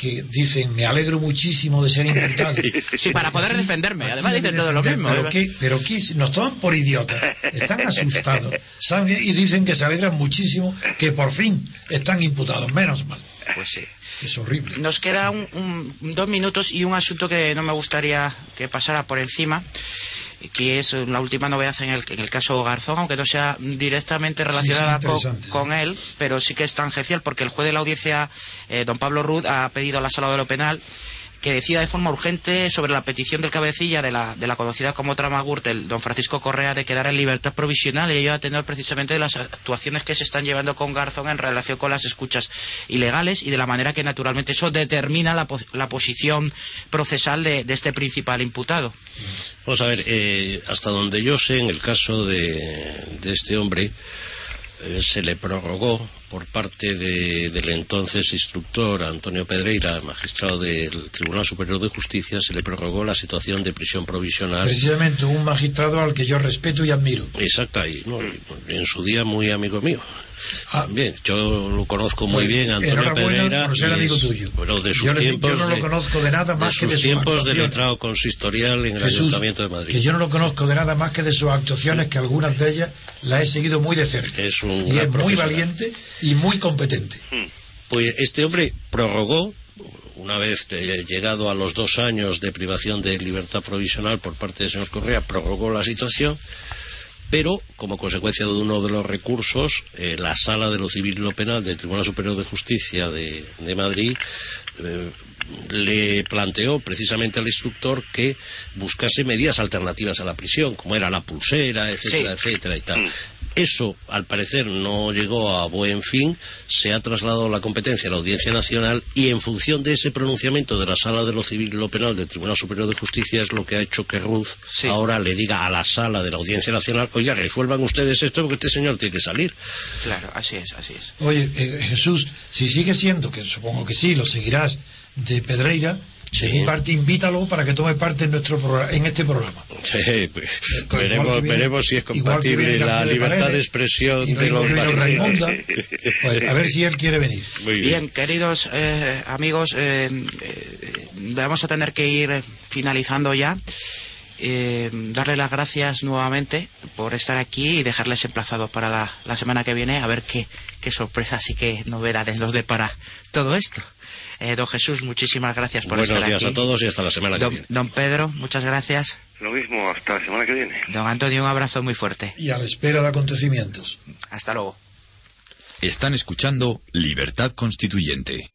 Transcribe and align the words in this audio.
que 0.01 0.23
dicen 0.23 0.75
me 0.75 0.85
alegro 0.87 1.19
muchísimo 1.19 1.83
de 1.83 1.89
ser 1.91 2.05
imputado. 2.07 2.55
Sí, 2.97 3.11
para 3.11 3.31
poder 3.31 3.55
defenderme. 3.55 4.11
Además 4.11 4.33
dicen 4.33 4.55
todo 4.55 4.71
lo 4.73 4.81
mismo. 4.83 5.09
Pero 5.09 5.29
qué, 5.29 5.51
pero 5.59 5.79
qué, 5.83 5.99
nos 6.15 6.31
toman 6.31 6.55
por 6.55 6.75
idiotas, 6.75 7.21
están 7.53 7.81
asustados, 7.87 8.53
¿saben? 8.79 9.15
Y 9.21 9.31
dicen 9.33 9.63
que 9.63 9.75
se 9.75 9.85
alegran 9.85 10.15
muchísimo 10.15 10.75
que 10.97 11.11
por 11.11 11.31
fin 11.31 11.63
están 11.89 12.21
imputados, 12.23 12.73
menos 12.73 13.05
mal. 13.05 13.19
Pues 13.55 13.69
sí. 13.69 13.81
Es 14.23 14.37
horrible. 14.37 14.77
Nos 14.77 14.99
queda 14.99 15.31
un, 15.31 15.47
un- 15.53 16.15
dos 16.15 16.27
minutos 16.27 16.71
y 16.71 16.83
un 16.83 16.93
asunto 16.93 17.27
que 17.29 17.55
no 17.55 17.63
me 17.63 17.71
gustaría 17.73 18.31
que 18.57 18.67
pasara 18.67 19.03
por 19.03 19.17
encima, 19.17 19.63
que 20.49 20.79
es 20.79 20.93
la 20.93 21.19
última 21.19 21.49
novedad 21.49 21.75
en 21.79 21.89
el, 21.89 22.03
en 22.07 22.19
el 22.19 22.29
caso 22.29 22.63
Garzón, 22.63 22.99
aunque 22.99 23.15
no 23.15 23.25
sea 23.25 23.55
directamente 23.59 24.43
relacionada 24.43 24.99
sí, 24.99 25.05
con, 25.07 25.15
interesante, 25.15 25.43
sí. 25.45 25.49
con 25.49 25.73
él, 25.73 25.97
pero 26.17 26.41
sí 26.41 26.55
que 26.55 26.63
es 26.63 26.73
tangencial 26.73 27.21
porque 27.21 27.43
el 27.43 27.49
juez 27.49 27.65
de 27.65 27.73
la 27.73 27.79
audiencia, 27.79 28.29
eh, 28.69 28.85
don 28.85 28.97
Pablo 28.97 29.23
Rud, 29.23 29.45
ha 29.45 29.69
pedido 29.69 29.99
a 29.99 30.01
la 30.01 30.09
sala 30.09 30.31
de 30.31 30.37
lo 30.37 30.45
penal 30.45 30.81
que 31.41 31.53
decida 31.53 31.79
de 31.79 31.87
forma 31.87 32.11
urgente 32.11 32.69
sobre 32.69 32.91
la 32.93 33.03
petición 33.03 33.41
del 33.41 33.49
cabecilla 33.51 34.01
de 34.01 34.11
la, 34.11 34.35
de 34.35 34.47
la 34.47 34.55
conocida 34.55 34.93
como 34.93 35.15
trama 35.15 35.41
Gürtel, 35.41 35.87
don 35.87 35.99
Francisco 35.99 36.39
Correa, 36.39 36.73
de 36.73 36.85
quedar 36.85 37.07
en 37.07 37.17
libertad 37.17 37.53
provisional 37.53 38.11
y 38.11 38.17
ello 38.17 38.33
a 38.33 38.39
tener 38.39 38.63
precisamente 38.63 39.15
de 39.15 39.19
las 39.19 39.35
actuaciones 39.35 40.03
que 40.03 40.13
se 40.15 40.23
están 40.23 40.45
llevando 40.45 40.75
con 40.75 40.93
Garzón 40.93 41.27
en 41.29 41.39
relación 41.39 41.77
con 41.77 41.89
las 41.89 42.05
escuchas 42.05 42.49
ilegales 42.87 43.41
y 43.41 43.49
de 43.49 43.57
la 43.57 43.65
manera 43.65 43.93
que 43.93 44.03
naturalmente 44.03 44.51
eso 44.51 44.69
determina 44.71 45.33
la, 45.33 45.47
la 45.73 45.89
posición 45.89 46.53
procesal 46.89 47.43
de, 47.43 47.63
de 47.63 47.73
este 47.73 47.91
principal 47.91 48.41
imputado. 48.41 48.93
Vamos 49.65 49.81
a 49.81 49.87
ver, 49.87 50.03
eh, 50.05 50.61
hasta 50.67 50.91
donde 50.91 51.23
yo 51.23 51.37
sé, 51.39 51.59
en 51.59 51.69
el 51.69 51.79
caso 51.79 52.25
de, 52.25 52.53
de 53.19 53.33
este 53.33 53.57
hombre, 53.57 53.91
eh, 54.83 55.01
se 55.01 55.21
le 55.21 55.35
prorrogó 55.35 56.07
por 56.31 56.45
parte 56.45 56.95
del 56.95 57.69
entonces 57.69 58.31
instructor 58.31 59.03
Antonio 59.03 59.45
Pedreira, 59.45 59.99
magistrado 60.03 60.57
del 60.59 61.11
Tribunal 61.11 61.43
Superior 61.43 61.77
de 61.77 61.89
Justicia, 61.89 62.39
se 62.39 62.53
le 62.53 62.63
prorrogó 62.63 63.03
la 63.03 63.13
situación 63.13 63.63
de 63.63 63.73
prisión 63.73 64.05
provisional. 64.05 64.63
Precisamente 64.63 65.25
un 65.25 65.43
magistrado 65.43 65.99
al 65.99 66.13
que 66.13 66.25
yo 66.25 66.39
respeto 66.39 66.85
y 66.85 66.91
admiro. 66.91 67.27
Exacto, 67.37 67.85
y 67.85 68.05
en 68.69 68.85
su 68.85 69.03
día 69.03 69.25
muy 69.25 69.51
amigo 69.51 69.81
mío. 69.81 69.99
Ah, 70.71 70.81
También, 70.83 71.15
yo 71.23 71.69
lo 71.69 71.85
conozco 71.85 72.27
muy 72.27 72.47
bien, 72.47 72.71
Antonio 72.71 73.13
Pedreira. 73.13 73.67
Por 73.67 73.77
ser 73.77 73.93
amigo 73.93 74.17
tuyo. 74.17 74.49
de 74.81 74.93
sus 74.93 75.15
tiempos. 75.15 75.51
Yo 75.51 75.57
no 75.57 75.69
lo 75.69 75.79
conozco 75.79 76.21
de 76.21 76.31
nada 76.31 76.55
más 76.55 76.77
que 76.77 76.87
de 76.87 76.93
sus 76.93 77.01
tiempos 77.01 77.45
de 77.45 77.53
letrado 77.53 77.97
consistorial 77.99 78.85
en 78.85 78.97
el 78.97 79.03
Ayuntamiento 79.03 79.63
de 79.63 79.69
Madrid. 79.69 79.91
Que 79.91 80.01
yo 80.01 80.13
no 80.13 80.19
lo 80.19 80.29
conozco 80.29 80.65
de 80.65 80.75
nada 80.75 80.95
más 80.95 81.11
que 81.11 81.23
de 81.23 81.33
sus 81.33 81.49
actuaciones, 81.49 82.07
que 82.07 82.17
algunas 82.17 82.57
de 82.57 82.71
ellas 82.71 82.91
las 83.23 83.41
he 83.41 83.45
seguido 83.45 83.79
muy 83.81 83.95
de 83.95 84.05
cerca. 84.05 84.41
Es 84.41 84.63
un 84.63 84.87
y 84.87 84.97
es 84.97 85.09
muy 85.09 85.35
valiente 85.35 85.93
y 86.21 86.35
muy 86.35 86.57
competente. 86.59 87.17
Hmm. 87.31 87.45
Pues 87.89 88.15
este 88.19 88.45
hombre 88.45 88.73
prorrogó 88.89 89.53
una 90.15 90.37
vez 90.37 90.67
llegado 91.07 91.49
a 91.49 91.55
los 91.55 91.73
dos 91.73 91.97
años 91.97 92.39
de 92.39 92.51
privación 92.51 93.01
de 93.01 93.17
libertad 93.17 93.63
provisional 93.63 94.19
por 94.19 94.35
parte 94.35 94.63
del 94.63 94.71
señor 94.71 94.89
Correa, 94.89 95.21
prorrogó 95.21 95.71
la 95.71 95.83
situación 95.83 96.37
pero 97.31 97.61
como 97.77 97.97
consecuencia 97.97 98.45
de 98.45 98.51
uno 98.51 98.83
de 98.83 98.91
los 98.91 99.05
recursos, 99.05 99.85
eh, 99.97 100.17
la 100.19 100.35
Sala 100.35 100.69
de 100.69 100.77
lo 100.77 100.89
Civil 100.89 101.15
y 101.17 101.21
lo 101.21 101.31
Penal 101.31 101.63
del 101.63 101.77
Tribunal 101.77 102.05
Superior 102.05 102.35
de 102.35 102.43
Justicia 102.43 103.09
de, 103.09 103.75
Madrid 103.75 104.15
eh, 104.83 105.09
le 105.69 106.23
planteó 106.25 106.79
precisamente 106.79 107.39
al 107.39 107.47
instructor 107.47 108.03
que 108.11 108.35
buscase 108.75 109.23
medidas 109.23 109.59
alternativas 109.59 110.19
a 110.19 110.25
la 110.25 110.35
prisión, 110.35 110.75
como 110.75 110.95
era 110.95 111.09
la 111.09 111.21
pulsera, 111.21 111.89
etcétera, 111.89 112.33
etcétera 112.33 112.77
y 112.77 112.81
tal. 112.81 113.11
Eso, 113.55 113.97
al 114.07 114.25
parecer, 114.25 114.65
no 114.65 115.11
llegó 115.11 115.57
a 115.57 115.67
buen 115.67 116.01
fin, 116.01 116.37
se 116.67 116.93
ha 116.93 117.01
trasladado 117.01 117.49
la 117.49 117.59
competencia 117.59 118.07
a 118.07 118.11
la 118.11 118.17
Audiencia 118.17 118.53
Nacional 118.53 119.03
y 119.13 119.27
en 119.27 119.41
función 119.41 119.83
de 119.83 119.93
ese 119.93 120.11
pronunciamiento 120.11 120.79
de 120.79 120.85
la 120.85 120.95
Sala 120.95 121.25
de 121.25 121.33
lo 121.33 121.43
Civil 121.43 121.67
y 121.67 121.77
lo 121.77 121.89
Penal 121.89 122.15
del 122.15 122.27
Tribunal 122.27 122.55
Superior 122.55 122.87
de 122.87 122.95
Justicia 122.95 123.41
es 123.41 123.51
lo 123.51 123.65
que 123.65 123.75
ha 123.75 123.81
hecho 123.81 124.07
que 124.07 124.19
Ruth 124.19 124.47
ahora 124.85 125.19
le 125.19 125.35
diga 125.35 125.65
a 125.65 125.69
la 125.69 125.83
Sala 125.83 126.23
de 126.23 126.31
la 126.31 126.37
Audiencia 126.37 126.71
Nacional, 126.71 127.09
oiga, 127.13 127.35
resuelvan 127.35 127.81
ustedes 127.81 128.23
esto 128.23 128.41
porque 128.43 128.53
este 128.53 128.69
señor 128.69 128.97
tiene 128.97 129.13
que 129.13 129.21
salir. 129.21 129.53
Claro, 130.03 130.29
así 130.33 130.55
es, 130.55 130.71
así 130.73 130.93
es. 130.93 131.13
Oye, 131.19 131.49
eh, 131.55 131.85
Jesús, 131.89 132.27
si 132.51 132.69
sigue 132.69 132.93
siendo, 132.93 133.31
que 133.31 133.43
supongo 133.43 133.85
que 133.85 133.93
sí, 133.93 134.15
lo 134.15 134.25
seguirás, 134.25 134.79
de 135.15 135.41
Pedreira, 135.41 135.97
de 136.39 136.49
mi 136.49 136.65
parte, 136.65 136.91
invítalo 136.91 137.45
para 137.45 137.65
que 137.65 137.73
tome 137.73 137.93
parte 137.95 138.23
en 138.25 138.31
nuestro 138.31 138.89
en 138.89 139.05
este 139.05 139.25
programa. 139.25 139.63
Sí, 139.83 140.29
pues, 140.33 140.87
veremos, 140.89 141.41
veremos, 141.41 141.85
si 141.85 141.97
es 141.97 142.03
compatible 142.03 142.79
la 142.79 143.03
libertad 143.05 143.49
de, 143.49 143.57
expresión 143.57 144.25
de 144.25 144.49
los 144.49 144.65
pues, 144.65 146.43
A 146.47 146.53
ver 146.53 146.67
si 146.67 146.83
él 146.83 146.95
quiere 146.97 147.19
venir. 147.19 147.43
bien. 147.65 148.09
queridos 148.09 148.69
eh, 148.71 149.23
amigos, 149.27 149.75
eh, 149.77 150.09
eh, 150.41 151.07
vamos 151.35 151.63
a 151.63 151.67
tener 151.67 151.91
que 151.93 152.07
ir 152.07 152.43
finalizando 152.69 153.33
ya. 153.33 153.57
darle 155.13 155.35
las 155.35 155.51
gracias 155.51 156.03
nuevamente 156.03 156.67
por 156.95 157.13
estar 157.13 157.37
aquí 157.37 157.79
y 157.79 157.83
dejarles 157.83 158.25
emplazados 158.25 158.71
para 158.71 158.89
la, 158.89 159.11
la 159.25 159.37
semana 159.37 159.63
que 159.63 159.73
viene 159.73 159.99
a 159.99 160.07
ver 160.07 160.23
qué, 160.23 160.47
qué 160.79 160.91
sorpresas 160.91 161.49
y 161.49 161.55
qué 161.55 161.83
novedades 161.85 162.39
nos 162.39 162.53
depara 162.53 162.95
todo 163.31 163.55
esto. 163.55 163.81
Eh, 164.41 164.55
don 164.55 164.65
Jesús, 164.65 165.03
muchísimas 165.03 165.55
gracias 165.55 165.85
por 165.85 165.99
estar 165.99 166.17
aquí. 166.17 166.23
Buenos 166.23 166.41
días 166.41 166.51
a 166.51 166.55
todos 166.55 166.81
y 166.81 166.87
hasta 166.87 167.03
la 167.03 167.11
semana 167.11 167.37
que 167.37 167.47
viene. 167.47 167.65
Don 167.69 167.89
Pedro, 167.89 168.27
muchas 168.27 168.65
gracias. 168.65 169.15
Lo 169.39 169.51
mismo, 169.51 169.91
hasta 169.91 170.15
la 170.15 170.25
semana 170.25 170.45
que 170.47 170.55
viene. 170.55 170.81
Don 170.87 171.05
Antonio, 171.05 171.43
un 171.43 171.47
abrazo 171.47 171.83
muy 171.83 171.93
fuerte. 171.93 172.33
Y 172.39 172.49
a 172.49 172.57
la 172.57 172.65
espera 172.65 173.03
de 173.03 173.07
acontecimientos. 173.07 173.99
Hasta 174.31 174.55
luego. 174.55 174.75
Están 175.81 176.15
escuchando 176.15 176.81
Libertad 176.91 177.51
Constituyente. 177.51 178.51